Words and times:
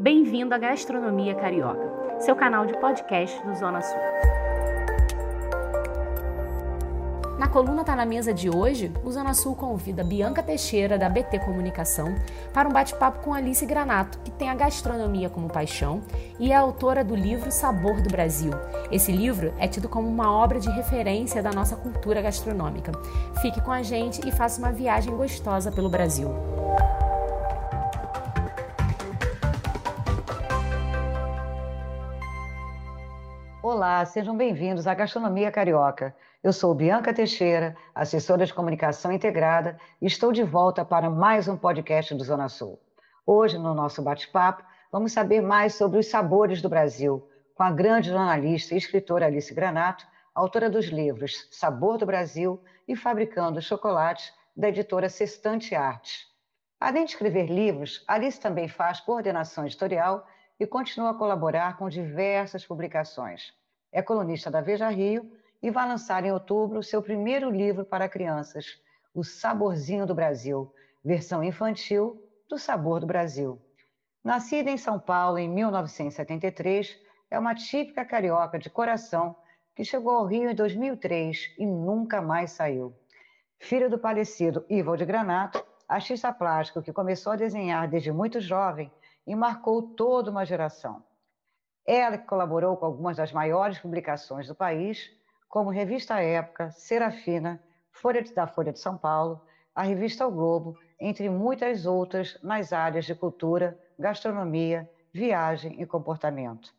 Bem-vindo 0.00 0.54
à 0.54 0.58
Gastronomia 0.58 1.34
Carioca, 1.34 2.20
seu 2.20 2.36
canal 2.36 2.64
de 2.64 2.72
podcast 2.78 3.44
do 3.44 3.52
Zona 3.56 3.82
Sul. 3.82 3.98
Na 7.36 7.48
coluna 7.48 7.82
Tá 7.82 7.96
na 7.96 8.06
Mesa 8.06 8.32
de 8.32 8.48
hoje, 8.48 8.92
o 9.02 9.10
Zona 9.10 9.34
Sul 9.34 9.56
convida 9.56 10.04
Bianca 10.04 10.40
Teixeira, 10.40 10.96
da 10.96 11.08
BT 11.08 11.40
Comunicação, 11.40 12.14
para 12.54 12.68
um 12.68 12.72
bate-papo 12.72 13.24
com 13.24 13.34
Alice 13.34 13.66
Granato, 13.66 14.20
que 14.20 14.30
tem 14.30 14.48
a 14.48 14.54
gastronomia 14.54 15.28
como 15.28 15.48
paixão 15.48 16.00
e 16.38 16.52
é 16.52 16.54
autora 16.54 17.02
do 17.02 17.16
livro 17.16 17.50
Sabor 17.50 18.00
do 18.00 18.08
Brasil. 18.08 18.52
Esse 18.92 19.10
livro 19.10 19.52
é 19.58 19.66
tido 19.66 19.88
como 19.88 20.06
uma 20.06 20.30
obra 20.30 20.60
de 20.60 20.70
referência 20.70 21.42
da 21.42 21.50
nossa 21.50 21.74
cultura 21.74 22.22
gastronômica. 22.22 22.92
Fique 23.42 23.60
com 23.60 23.72
a 23.72 23.82
gente 23.82 24.28
e 24.28 24.30
faça 24.30 24.60
uma 24.60 24.70
viagem 24.70 25.16
gostosa 25.16 25.72
pelo 25.72 25.88
Brasil. 25.88 26.57
Olá, 33.78 34.04
sejam 34.04 34.36
bem-vindos 34.36 34.88
à 34.88 34.94
Gastronomia 34.94 35.52
Carioca. 35.52 36.12
Eu 36.42 36.52
sou 36.52 36.74
Bianca 36.74 37.14
Teixeira, 37.14 37.76
assessora 37.94 38.44
de 38.44 38.52
comunicação 38.52 39.12
integrada, 39.12 39.78
e 40.02 40.06
estou 40.06 40.32
de 40.32 40.42
volta 40.42 40.84
para 40.84 41.08
mais 41.08 41.46
um 41.46 41.56
podcast 41.56 42.12
do 42.12 42.24
Zona 42.24 42.48
Sul. 42.48 42.76
Hoje, 43.24 43.56
no 43.56 43.74
nosso 43.74 44.02
bate-papo, 44.02 44.64
vamos 44.90 45.12
saber 45.12 45.40
mais 45.40 45.76
sobre 45.76 46.00
os 46.00 46.08
sabores 46.08 46.60
do 46.60 46.68
Brasil, 46.68 47.30
com 47.54 47.62
a 47.62 47.70
grande 47.70 48.08
jornalista 48.08 48.74
e 48.74 48.78
escritora 48.78 49.26
Alice 49.26 49.54
Granato, 49.54 50.04
autora 50.34 50.68
dos 50.68 50.86
livros 50.86 51.46
Sabor 51.52 51.98
do 51.98 52.04
Brasil 52.04 52.60
e 52.88 52.96
Fabricando 52.96 53.62
Chocolates, 53.62 54.32
da 54.56 54.70
editora 54.70 55.08
Sextante 55.08 55.76
Artes. 55.76 56.26
Além 56.80 57.04
de 57.04 57.12
escrever 57.12 57.46
livros, 57.46 58.02
Alice 58.08 58.40
também 58.40 58.66
faz 58.66 58.98
coordenação 58.98 59.64
editorial 59.64 60.26
e 60.58 60.66
continua 60.66 61.10
a 61.10 61.14
colaborar 61.14 61.76
com 61.76 61.88
diversas 61.88 62.66
publicações 62.66 63.56
é 63.92 64.02
colunista 64.02 64.50
da 64.50 64.60
Veja 64.60 64.88
Rio 64.88 65.30
e 65.62 65.70
vai 65.70 65.88
lançar 65.88 66.24
em 66.24 66.32
outubro 66.32 66.82
seu 66.82 67.02
primeiro 67.02 67.50
livro 67.50 67.84
para 67.84 68.08
crianças, 68.08 68.80
O 69.14 69.24
Saborzinho 69.24 70.06
do 70.06 70.14
Brasil, 70.14 70.72
versão 71.04 71.42
infantil 71.42 72.22
do 72.48 72.58
Sabor 72.58 73.00
do 73.00 73.06
Brasil. 73.06 73.60
Nascida 74.22 74.70
em 74.70 74.76
São 74.76 74.98
Paulo 74.98 75.38
em 75.38 75.48
1973, 75.48 76.96
é 77.30 77.38
uma 77.38 77.54
típica 77.54 78.04
carioca 78.04 78.58
de 78.58 78.70
coração 78.70 79.36
que 79.74 79.84
chegou 79.84 80.12
ao 80.12 80.26
Rio 80.26 80.50
em 80.50 80.54
2003 80.54 81.54
e 81.58 81.66
nunca 81.66 82.20
mais 82.20 82.52
saiu. 82.52 82.94
Filha 83.58 83.88
do 83.88 83.98
falecido 83.98 84.64
Ivo 84.68 84.96
de 84.96 85.04
Granato, 85.04 85.64
artista 85.88 86.32
plástico 86.32 86.82
que 86.82 86.92
começou 86.92 87.32
a 87.32 87.36
desenhar 87.36 87.88
desde 87.88 88.12
muito 88.12 88.40
jovem 88.40 88.90
e 89.26 89.34
marcou 89.34 89.82
toda 89.82 90.30
uma 90.30 90.44
geração. 90.44 91.02
Ela 91.90 92.18
colaborou 92.18 92.76
com 92.76 92.84
algumas 92.84 93.16
das 93.16 93.32
maiores 93.32 93.78
publicações 93.78 94.46
do 94.46 94.54
país, 94.54 95.10
como 95.48 95.70
Revista 95.70 96.20
Época, 96.20 96.70
Serafina, 96.72 97.64
Folha 97.90 98.22
da 98.34 98.46
Folha 98.46 98.74
de 98.74 98.78
São 98.78 98.98
Paulo, 98.98 99.40
a 99.74 99.84
Revista 99.84 100.26
O 100.26 100.30
Globo, 100.30 100.78
entre 101.00 101.30
muitas 101.30 101.86
outras 101.86 102.38
nas 102.42 102.74
áreas 102.74 103.06
de 103.06 103.14
cultura, 103.14 103.80
gastronomia, 103.98 104.86
viagem 105.14 105.80
e 105.80 105.86
comportamento. 105.86 106.74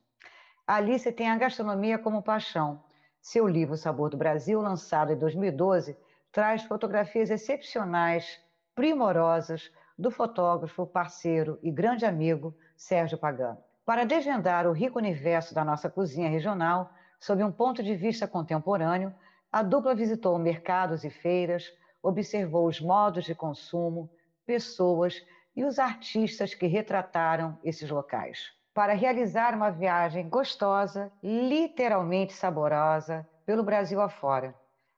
Alice 0.67 1.11
tem 1.11 1.27
a 1.27 1.37
gastronomia 1.39 1.97
como 1.97 2.21
paixão. 2.21 2.83
Seu 3.19 3.47
livro 3.47 3.75
Sabor 3.75 4.11
do 4.11 4.17
Brasil, 4.17 4.61
lançado 4.61 5.11
em 5.11 5.17
2012, 5.17 5.97
traz 6.31 6.61
fotografias 6.65 7.31
excepcionais, 7.31 8.39
primorosas, 8.75 9.71
do 9.97 10.11
fotógrafo, 10.11 10.85
parceiro 10.85 11.57
e 11.63 11.71
grande 11.71 12.05
amigo 12.05 12.55
Sérgio 12.77 13.17
Pagano. 13.17 13.68
Para 13.89 14.05
desvendar 14.05 14.67
o 14.67 14.71
rico 14.71 14.99
universo 14.99 15.55
da 15.55 15.65
nossa 15.65 15.89
cozinha 15.89 16.29
regional, 16.29 16.91
sob 17.19 17.43
um 17.43 17.51
ponto 17.51 17.81
de 17.81 17.95
vista 17.95 18.27
contemporâneo, 18.27 19.11
a 19.51 19.63
dupla 19.63 19.95
visitou 19.95 20.37
mercados 20.37 21.03
e 21.03 21.09
feiras, 21.09 21.73
observou 21.99 22.67
os 22.67 22.79
modos 22.79 23.25
de 23.25 23.33
consumo, 23.33 24.07
pessoas 24.45 25.25
e 25.55 25.65
os 25.65 25.79
artistas 25.79 26.53
que 26.53 26.67
retrataram 26.67 27.57
esses 27.63 27.89
locais. 27.89 28.53
Para 28.75 28.93
realizar 28.93 29.55
uma 29.55 29.71
viagem 29.71 30.29
gostosa, 30.29 31.11
literalmente 31.23 32.33
saborosa, 32.33 33.27
pelo 33.43 33.63
Brasil 33.63 33.99
afora. 33.99 34.53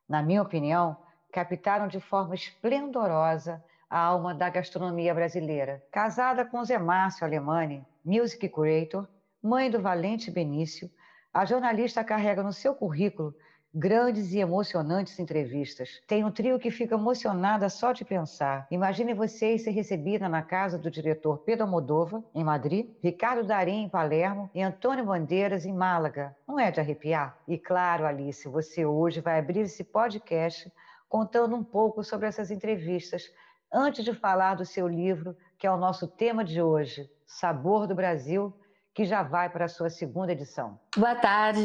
Na 0.05 0.21
minha 0.21 0.41
opinião, 0.41 0.97
captaram 1.31 1.87
de 1.87 2.01
forma 2.01 2.35
esplendorosa 2.35 3.63
a 3.89 3.99
alma 3.99 4.33
da 4.33 4.49
gastronomia 4.49 5.15
brasileira. 5.15 5.81
Casada 5.89 6.43
com 6.43 6.61
Zé 6.65 6.77
Márcio 6.77 7.25
Alemani, 7.25 7.85
music 8.03 8.49
curator, 8.49 9.07
mãe 9.41 9.69
do 9.69 9.81
Valente 9.81 10.29
Benício, 10.29 10.89
a 11.33 11.45
jornalista 11.45 12.03
carrega 12.03 12.43
no 12.43 12.51
seu 12.51 12.75
currículo 12.75 13.33
grandes 13.73 14.33
e 14.33 14.39
emocionantes 14.39 15.17
entrevistas. 15.17 16.01
Tem 16.05 16.25
um 16.25 16.31
trio 16.31 16.59
que 16.59 16.69
fica 16.69 16.95
emocionada 16.95 17.69
só 17.69 17.93
de 17.93 18.03
pensar. 18.03 18.67
Imagine 18.69 19.13
vocês 19.13 19.63
ser 19.63 19.71
recebida 19.71 20.27
na 20.27 20.41
casa 20.41 20.77
do 20.77 20.91
diretor 20.91 21.37
Pedro 21.39 21.63
Almodova, 21.63 22.23
em 22.35 22.43
Madrid, 22.43 22.89
Ricardo 23.01 23.45
Darim, 23.45 23.83
em 23.83 23.89
Palermo 23.89 24.49
e 24.53 24.61
Antônio 24.61 25.05
Bandeiras, 25.05 25.65
em 25.65 25.73
Málaga. 25.73 26.35
Não 26.45 26.59
é 26.59 26.69
de 26.69 26.81
arrepiar? 26.81 27.37
E 27.47 27.57
claro, 27.57 28.05
Alice, 28.05 28.45
você 28.47 28.85
hoje 28.85 29.21
vai 29.21 29.39
abrir 29.39 29.61
esse 29.61 29.85
podcast 29.85 30.71
contando 31.07 31.55
um 31.55 31.63
pouco 31.63 32.03
sobre 32.03 32.27
essas 32.27 32.51
entrevistas 32.51 33.31
antes 33.71 34.03
de 34.03 34.13
falar 34.13 34.55
do 34.55 34.65
seu 34.65 34.85
livro, 34.85 35.35
que 35.61 35.67
é 35.67 35.71
o 35.71 35.77
nosso 35.77 36.07
tema 36.07 36.43
de 36.43 36.59
hoje, 36.59 37.07
Sabor 37.23 37.85
do 37.85 37.93
Brasil, 37.93 38.51
que 38.95 39.05
já 39.05 39.21
vai 39.21 39.47
para 39.47 39.65
a 39.65 39.67
sua 39.67 39.91
segunda 39.91 40.31
edição. 40.31 40.79
Boa 40.97 41.13
tarde, 41.13 41.61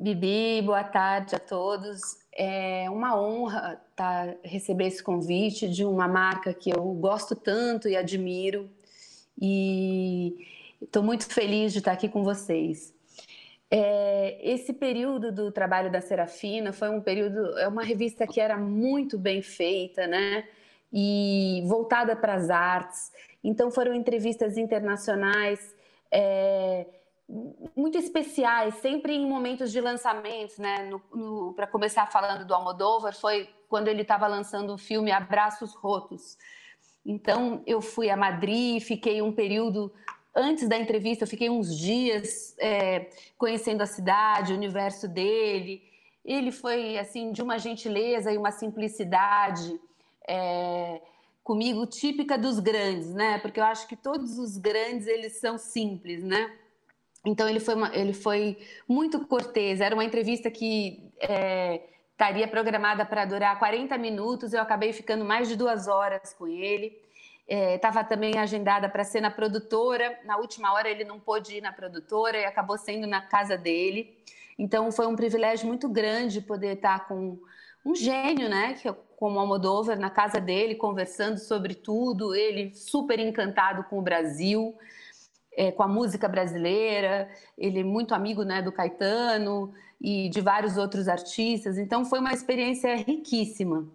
Bibi, 0.00 0.62
boa 0.62 0.82
tarde 0.82 1.36
a 1.36 1.38
todos. 1.38 2.00
É 2.34 2.88
uma 2.88 3.20
honra 3.20 3.78
tá, 3.94 4.34
receber 4.42 4.86
esse 4.86 5.02
convite 5.02 5.68
de 5.68 5.84
uma 5.84 6.08
marca 6.08 6.54
que 6.54 6.70
eu 6.70 6.82
gosto 6.94 7.36
tanto 7.36 7.86
e 7.86 7.94
admiro, 7.94 8.70
e 9.38 10.48
estou 10.80 11.02
muito 11.02 11.26
feliz 11.30 11.74
de 11.74 11.80
estar 11.80 11.92
aqui 11.92 12.08
com 12.08 12.24
vocês. 12.24 12.94
É, 13.70 14.38
esse 14.40 14.72
período 14.72 15.30
do 15.30 15.52
trabalho 15.52 15.92
da 15.92 16.00
Serafina 16.00 16.72
foi 16.72 16.88
um 16.88 17.02
período, 17.02 17.58
é 17.58 17.68
uma 17.68 17.82
revista 17.84 18.26
que 18.26 18.40
era 18.40 18.56
muito 18.56 19.18
bem 19.18 19.42
feita, 19.42 20.06
né? 20.06 20.44
e 20.94 21.64
voltada 21.66 22.14
para 22.14 22.34
as 22.34 22.48
artes. 22.48 23.10
Então 23.44 23.70
foram 23.70 23.94
entrevistas 23.94 24.56
internacionais 24.56 25.76
é, 26.10 26.86
muito 27.76 27.98
especiais, 27.98 28.76
sempre 28.76 29.14
em 29.14 29.28
momentos 29.28 29.70
de 29.70 29.80
lançamentos, 29.80 30.58
né? 30.58 30.90
Para 31.54 31.66
começar 31.66 32.06
falando 32.06 32.46
do 32.46 32.54
Almodóvar, 32.54 33.14
foi 33.14 33.48
quando 33.68 33.88
ele 33.88 34.02
estava 34.02 34.26
lançando 34.26 34.72
o 34.72 34.78
filme 34.78 35.12
Abraços 35.12 35.74
Rotos. 35.74 36.38
Então 37.04 37.62
eu 37.66 37.82
fui 37.82 38.08
a 38.08 38.16
Madrid, 38.16 38.82
fiquei 38.82 39.20
um 39.20 39.32
período 39.32 39.92
antes 40.34 40.66
da 40.66 40.78
entrevista, 40.78 41.24
eu 41.24 41.28
fiquei 41.28 41.50
uns 41.50 41.76
dias 41.76 42.56
é, 42.58 43.10
conhecendo 43.36 43.82
a 43.82 43.86
cidade, 43.86 44.52
o 44.52 44.56
universo 44.56 45.06
dele. 45.06 45.82
Ele 46.24 46.50
foi 46.50 46.98
assim 46.98 47.32
de 47.32 47.42
uma 47.42 47.58
gentileza 47.58 48.32
e 48.32 48.38
uma 48.38 48.50
simplicidade 48.50 49.78
é, 50.26 51.02
comigo 51.44 51.86
típica 51.86 52.38
dos 52.38 52.58
grandes, 52.58 53.12
né? 53.12 53.38
Porque 53.38 53.60
eu 53.60 53.64
acho 53.64 53.86
que 53.86 53.94
todos 53.94 54.38
os 54.38 54.56
grandes 54.56 55.06
eles 55.06 55.38
são 55.38 55.58
simples, 55.58 56.24
né? 56.24 56.50
Então 57.24 57.48
ele 57.48 57.60
foi, 57.60 57.74
uma, 57.74 57.94
ele 57.94 58.14
foi 58.14 58.58
muito 58.88 59.26
cortês. 59.26 59.80
Era 59.80 59.94
uma 59.94 60.04
entrevista 60.04 60.50
que 60.50 61.12
é, 61.20 61.82
estaria 62.12 62.48
programada 62.48 63.04
para 63.04 63.26
durar 63.26 63.58
40 63.58 63.96
minutos. 63.98 64.52
Eu 64.54 64.62
acabei 64.62 64.92
ficando 64.92 65.24
mais 65.24 65.46
de 65.46 65.54
duas 65.54 65.86
horas 65.86 66.34
com 66.34 66.48
ele. 66.48 66.98
Estava 67.46 68.00
é, 68.00 68.04
também 68.04 68.38
agendada 68.38 68.88
para 68.88 69.04
ser 69.04 69.20
na 69.20 69.30
produtora. 69.30 70.18
Na 70.24 70.38
última 70.38 70.72
hora 70.72 70.88
ele 70.88 71.04
não 71.04 71.20
pôde 71.20 71.58
ir 71.58 71.60
na 71.60 71.72
produtora 71.72 72.38
e 72.38 72.44
acabou 72.46 72.78
sendo 72.78 73.06
na 73.06 73.20
casa 73.20 73.56
dele. 73.56 74.16
Então 74.58 74.90
foi 74.90 75.06
um 75.06 75.16
privilégio 75.16 75.66
muito 75.66 75.88
grande 75.88 76.40
poder 76.40 76.76
estar 76.76 77.06
com 77.06 77.38
um 77.84 77.94
gênio, 77.94 78.48
né? 78.48 78.74
Que 78.74 78.92
como 79.16 79.38
Almodóvar 79.38 79.98
na 79.98 80.10
casa 80.10 80.40
dele, 80.40 80.74
conversando 80.74 81.38
sobre 81.38 81.74
tudo, 81.74 82.34
ele 82.34 82.74
super 82.74 83.18
encantado 83.18 83.84
com 83.84 83.98
o 83.98 84.02
Brasil, 84.02 84.74
é, 85.56 85.70
com 85.70 85.82
a 85.82 85.88
música 85.88 86.28
brasileira, 86.28 87.30
ele 87.56 87.80
é 87.80 87.84
muito 87.84 88.14
amigo 88.14 88.42
né, 88.42 88.60
do 88.60 88.72
Caetano 88.72 89.72
e 90.00 90.28
de 90.28 90.40
vários 90.40 90.76
outros 90.76 91.08
artistas, 91.08 91.78
então 91.78 92.04
foi 92.04 92.18
uma 92.18 92.32
experiência 92.32 92.94
riquíssima. 92.96 93.86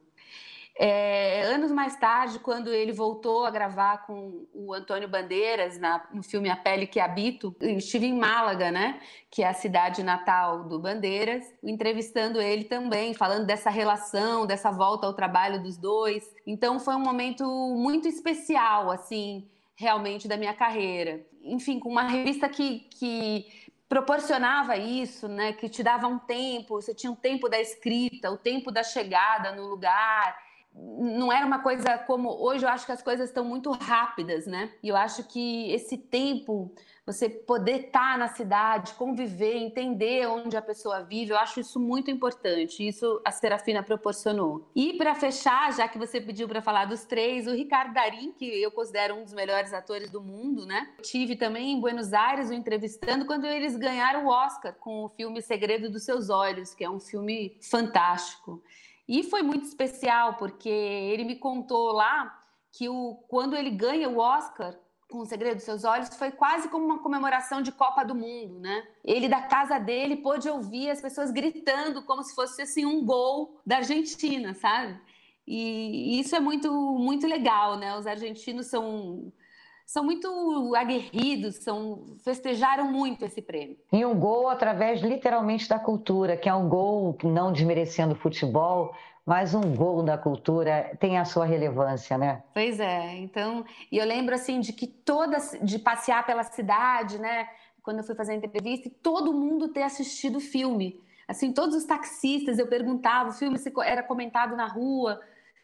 É, 0.82 1.42
anos 1.44 1.74
mais 1.74 1.98
tarde, 1.98 2.40
quando 2.40 2.74
ele 2.74 2.94
voltou 2.94 3.46
a 3.46 3.52
gravar 3.52 4.06
com 4.06 4.48
o 4.54 4.74
Antônio 4.74 5.10
Bandeiras 5.10 5.78
na, 5.78 6.08
no 6.14 6.24
filme 6.24 6.50
A 6.50 6.56
Pele 6.56 6.88
que 6.88 7.02
Habito, 7.02 7.54
estive 7.60 8.06
em 8.06 8.18
Málaga, 8.18 8.72
né, 8.72 9.02
que 9.30 9.44
é 9.44 9.50
a 9.50 9.54
cidade 9.54 10.02
natal 10.04 10.64
do 10.64 10.80
Bandeiras, 10.80 11.44
entrevistando 11.62 12.40
ele 12.40 12.64
também, 12.64 13.14
falando 13.14 13.46
dessa 13.46 13.70
relação, 13.70 14.46
dessa 14.46 14.72
volta 14.72 15.06
ao 15.06 15.14
trabalho 15.14 15.62
dos 15.62 15.76
dois. 15.76 16.34
Então 16.48 16.80
foi 16.80 16.96
um 16.96 17.04
momento 17.04 17.44
muito 17.76 18.08
especial, 18.08 18.90
assim, 18.90 19.50
realmente 19.76 20.30
da 20.30 20.38
minha 20.38 20.54
carreira. 20.54 21.26
enfim, 21.44 21.78
com 21.78 21.90
uma 21.90 22.04
revista 22.04 22.48
que, 22.48 22.88
que 22.92 23.70
proporcionava 23.90 24.78
isso, 24.78 25.28
né? 25.28 25.52
Que 25.52 25.68
te 25.68 25.84
dava 25.84 26.08
um 26.08 26.20
tempo, 26.20 26.82
você 26.82 26.96
tinha 26.96 27.12
um 27.12 27.16
tempo 27.16 27.50
da 27.50 27.60
escrita, 27.60 28.32
o 28.32 28.38
tempo 28.38 28.72
da 28.72 28.82
chegada 28.82 29.52
no 29.52 29.68
lugar 29.68 30.49
não 30.76 31.32
era 31.32 31.46
uma 31.46 31.60
coisa 31.60 31.98
como 31.98 32.30
hoje 32.30 32.66
eu 32.66 32.70
acho 32.70 32.86
que 32.86 32.92
as 32.92 33.02
coisas 33.02 33.30
estão 33.30 33.44
muito 33.44 33.72
rápidas, 33.72 34.46
né? 34.46 34.72
E 34.82 34.90
eu 34.90 34.96
acho 34.96 35.24
que 35.24 35.72
esse 35.72 35.98
tempo, 35.98 36.72
você 37.06 37.30
poder 37.30 37.88
estar 37.88 38.18
na 38.18 38.28
cidade, 38.30 38.94
conviver, 38.94 39.56
entender 39.58 40.28
onde 40.28 40.56
a 40.56 40.62
pessoa 40.62 41.02
vive, 41.02 41.32
eu 41.32 41.38
acho 41.38 41.60
isso 41.60 41.80
muito 41.80 42.10
importante. 42.12 42.88
Isso 42.88 43.20
a 43.26 43.32
Serafina 43.32 43.84
proporcionou. 43.84 44.70
E 44.76 44.94
para 44.94 45.16
fechar, 45.16 45.74
já 45.74 45.88
que 45.88 45.98
você 45.98 46.22
pediu 46.22 46.48
para 46.48 46.62
falar 46.62 46.86
dos 46.86 47.04
três, 47.04 47.48
o 47.48 47.54
Ricardo 47.54 47.94
Darim, 47.94 48.32
que 48.32 48.46
eu 48.46 48.72
considero 48.72 49.16
um 49.16 49.24
dos 49.24 49.34
melhores 49.34 49.74
atores 49.74 50.10
do 50.10 50.22
mundo, 50.22 50.66
né? 50.66 50.90
Eu 50.98 51.04
tive 51.04 51.36
também 51.36 51.72
em 51.72 51.80
Buenos 51.80 52.14
Aires 52.14 52.50
o 52.50 52.54
entrevistando 52.54 53.26
quando 53.26 53.46
eles 53.46 53.76
ganharam 53.76 54.26
o 54.26 54.30
Oscar 54.30 54.74
com 54.74 55.06
o 55.06 55.10
filme 55.10 55.42
Segredo 55.42 55.90
dos 55.90 56.04
Seus 56.04 56.30
Olhos, 56.30 56.74
que 56.74 56.84
é 56.84 56.90
um 56.90 57.00
filme 57.00 57.58
fantástico. 57.62 58.62
E 59.10 59.24
foi 59.24 59.42
muito 59.42 59.66
especial, 59.66 60.36
porque 60.36 60.70
ele 60.70 61.24
me 61.24 61.36
contou 61.36 61.92
lá 61.92 62.40
que 62.72 62.88
o, 62.88 63.16
quando 63.28 63.56
ele 63.56 63.72
ganha 63.72 64.08
o 64.08 64.20
Oscar 64.20 64.78
com 65.10 65.18
o 65.18 65.26
Segredo 65.26 65.56
dos 65.56 65.64
Seus 65.64 65.84
Olhos, 65.84 66.16
foi 66.16 66.30
quase 66.30 66.70
como 66.70 66.86
uma 66.86 67.00
comemoração 67.00 67.64
de 67.64 67.72
Copa 67.72 68.04
do 68.04 68.14
Mundo, 68.14 68.60
né? 68.60 68.88
Ele, 69.04 69.28
da 69.28 69.42
casa 69.42 69.80
dele, 69.80 70.18
pôde 70.18 70.48
ouvir 70.48 70.92
as 70.92 71.02
pessoas 71.02 71.32
gritando 71.32 72.04
como 72.04 72.24
se 72.24 72.36
fosse 72.36 72.62
assim, 72.62 72.86
um 72.86 73.04
gol 73.04 73.60
da 73.66 73.78
Argentina, 73.78 74.54
sabe? 74.54 75.02
E 75.48 76.20
isso 76.20 76.36
é 76.36 76.40
muito, 76.40 76.72
muito 76.72 77.26
legal, 77.26 77.76
né? 77.78 77.98
Os 77.98 78.06
argentinos 78.06 78.68
são 78.68 79.34
são 79.90 80.04
muito 80.04 80.76
aguerridos, 80.76 81.56
são, 81.56 82.16
festejaram 82.24 82.92
muito 82.92 83.26
esse 83.26 83.42
prêmio. 83.42 83.76
E 83.92 84.06
um 84.06 84.20
gol 84.20 84.48
através 84.48 85.02
literalmente 85.02 85.68
da 85.68 85.80
cultura, 85.80 86.38
que 86.38 86.48
é 86.48 86.54
um 86.54 86.70
gol 86.70 87.18
não 87.24 87.52
desmerecendo 87.52 88.14
o 88.14 88.16
futebol, 88.16 88.94
mas 89.26 89.56
um 89.56 89.76
gol 89.76 90.04
da 90.04 90.16
cultura 90.16 90.96
tem 91.00 91.18
a 91.18 91.26
sua 91.26 91.44
relevância, 91.44 92.20
né? 92.20 92.44
Pois 92.54 92.80
é. 92.80 93.16
Então, 93.16 93.66
e 93.92 93.98
eu 93.98 94.06
lembro 94.06 94.36
assim 94.36 94.60
de 94.60 94.74
que 94.74 94.86
toda 94.86 95.38
de 95.60 95.80
passear 95.80 96.24
pela 96.24 96.44
cidade, 96.44 97.18
né, 97.18 97.50
quando 97.82 97.98
eu 97.98 98.04
fui 98.04 98.14
fazer 98.14 98.34
a 98.34 98.36
entrevista, 98.36 98.90
e 98.90 98.92
todo 98.92 99.34
mundo 99.34 99.70
ter 99.70 99.82
assistido 99.82 100.36
o 100.36 100.40
filme. 100.40 101.02
Assim, 101.28 101.52
todos 101.52 101.76
os 101.76 101.86
taxistas 101.86 102.60
eu 102.60 102.68
perguntava, 102.68 103.32
o 103.32 103.34
filme 103.34 103.58
era 103.84 104.04
comentado 104.04 104.56
na 104.56 104.68
rua. 104.68 105.20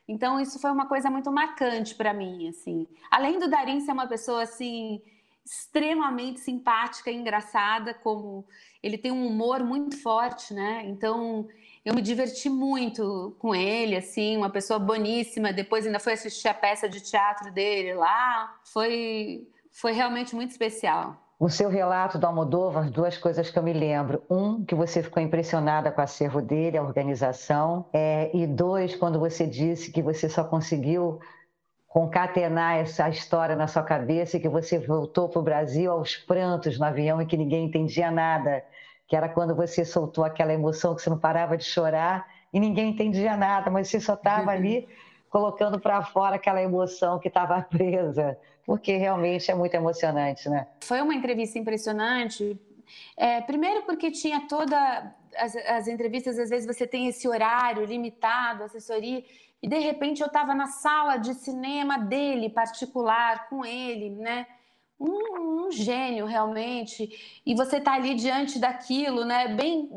Então 0.07 0.40
isso 0.40 0.60
foi 0.60 0.72
uma 0.72 0.88
coisa 0.88 1.10
muito 1.10 1.31
marcante 1.31 1.96
para 1.96 2.13
mim, 2.13 2.48
assim. 2.50 2.88
Além 3.10 3.40
do 3.40 3.50
Darim 3.50 3.80
ser 3.80 3.92
uma 3.92 4.07
pessoa 4.07 4.44
assim 4.44 5.02
extremamente 5.46 6.40
simpática 6.40 7.12
e 7.12 7.16
engraçada, 7.16 7.94
como 7.94 8.46
ele 8.81 8.98
tem 8.98 9.12
um 9.12 9.28
humor 9.28 9.63
muito 9.63 10.02
forte, 10.02 10.54
né? 10.54 10.84
Então 10.86 11.48
eu 11.84 11.94
me 11.94 12.02
diverti 12.02 12.50
muito 12.50 13.36
com 13.40 13.54
ele, 13.54 13.96
assim, 13.96 14.36
uma 14.38 14.50
pessoa 14.50 14.80
boníssima. 14.80 15.54
Depois 15.54 15.86
ainda 15.86 16.00
fui 16.00 16.13
assistir 16.13 16.48
a 16.48 16.54
peça 16.54 16.90
de 16.90 17.00
teatro 17.01 17.51
dele 17.51 17.94
lá. 17.94 18.60
Foi 18.63 19.48
foi 19.72 19.92
realmente 19.92 20.34
muito 20.36 20.51
especial. 20.51 21.25
O 21.38 21.50
seu 21.50 21.70
relato 21.70 22.18
do 22.18 22.26
Almodóvar, 22.26 22.90
duas 22.90 23.18
coisas 23.18 23.50
que 23.52 23.60
eu 23.60 23.64
me 23.64 23.74
lembro. 23.74 24.24
Um, 24.30 24.64
que 24.64 24.74
você 24.74 25.04
ficou 25.04 25.22
impressionada 25.22 25.92
com 25.92 26.00
o 26.00 26.04
acervo 26.04 26.42
dele, 26.42 26.78
a 26.78 26.82
organização. 26.82 27.90
É, 27.92 28.32
e 28.34 28.48
dois, 28.48 28.96
quando 28.96 29.20
você 29.20 29.46
disse 29.46 29.92
que 29.92 30.02
você 30.02 30.30
só 30.30 30.46
conseguiu 30.46 31.20
concatenar 31.90 32.78
essa 32.78 33.10
história 33.10 33.56
na 33.56 33.68
sua 33.68 33.84
cabeça 33.84 34.38
e 34.38 34.40
que 34.40 34.48
você 34.48 34.80
voltou 34.80 35.28
para 35.28 35.40
o 35.40 35.44
Brasil 35.44 35.92
aos 35.92 36.16
prantos 36.16 36.80
no 36.80 36.86
avião 36.86 37.22
e 37.22 37.26
que 37.26 37.36
ninguém 37.36 37.66
entendia 37.66 38.10
nada. 38.10 38.64
Que 39.06 39.16
era 39.16 39.28
quando 39.28 39.54
você 39.54 39.84
soltou 39.84 40.24
aquela 40.24 40.54
emoção 40.54 40.96
que 40.96 41.02
você 41.02 41.10
não 41.10 41.20
parava 41.20 41.58
de 41.58 41.66
chorar 41.66 42.26
e 42.54 42.60
ninguém 42.62 42.92
entendia 42.92 43.36
nada, 43.36 43.70
mas 43.70 43.90
você 43.90 44.00
só 44.00 44.14
estava 44.14 44.52
ali 44.52 44.88
colocando 45.36 45.78
para 45.78 46.02
fora 46.02 46.38
aquela 46.38 46.62
emoção 46.62 47.20
que 47.20 47.28
estava 47.28 47.62
presa 47.70 48.38
porque 48.66 48.96
realmente 48.96 49.52
é 49.52 49.54
muito 49.54 49.74
emocionante, 49.74 50.48
né? 50.48 50.66
Foi 50.80 51.02
uma 51.02 51.14
entrevista 51.14 51.60
impressionante. 51.60 52.58
É, 53.18 53.42
primeiro 53.42 53.84
porque 53.84 54.10
tinha 54.12 54.48
toda 54.48 55.14
as, 55.38 55.54
as, 55.58 55.88
entrevistas, 55.90 56.40
às 56.40 56.50
vezes 56.50 56.66
você 56.66 56.88
tem 56.88 57.08
esse 57.08 57.28
horário 57.28 57.84
limitado, 57.84 58.64
assessoria, 58.64 59.26
e 59.62 59.68
de 59.68 59.78
repente 59.78 60.22
eu 60.22 60.28
estava 60.28 60.56
na 60.56 60.68
sala 60.68 61.18
de 61.18 61.34
cinema 61.34 62.00
dele, 62.00 62.50
particular, 62.50 63.50
com 63.50 63.66
ele, 63.66 64.12
né? 64.12 64.48
Um, 64.98 65.66
um, 65.66 65.72
gênio 65.72 66.26
realmente 66.26 67.42
e 67.46 67.54
você 67.54 67.78
está 67.78 67.96
ali 67.96 68.16
diante 68.16 68.58
daquilo 68.58 69.26
né 69.26 69.50
bem 69.50 69.90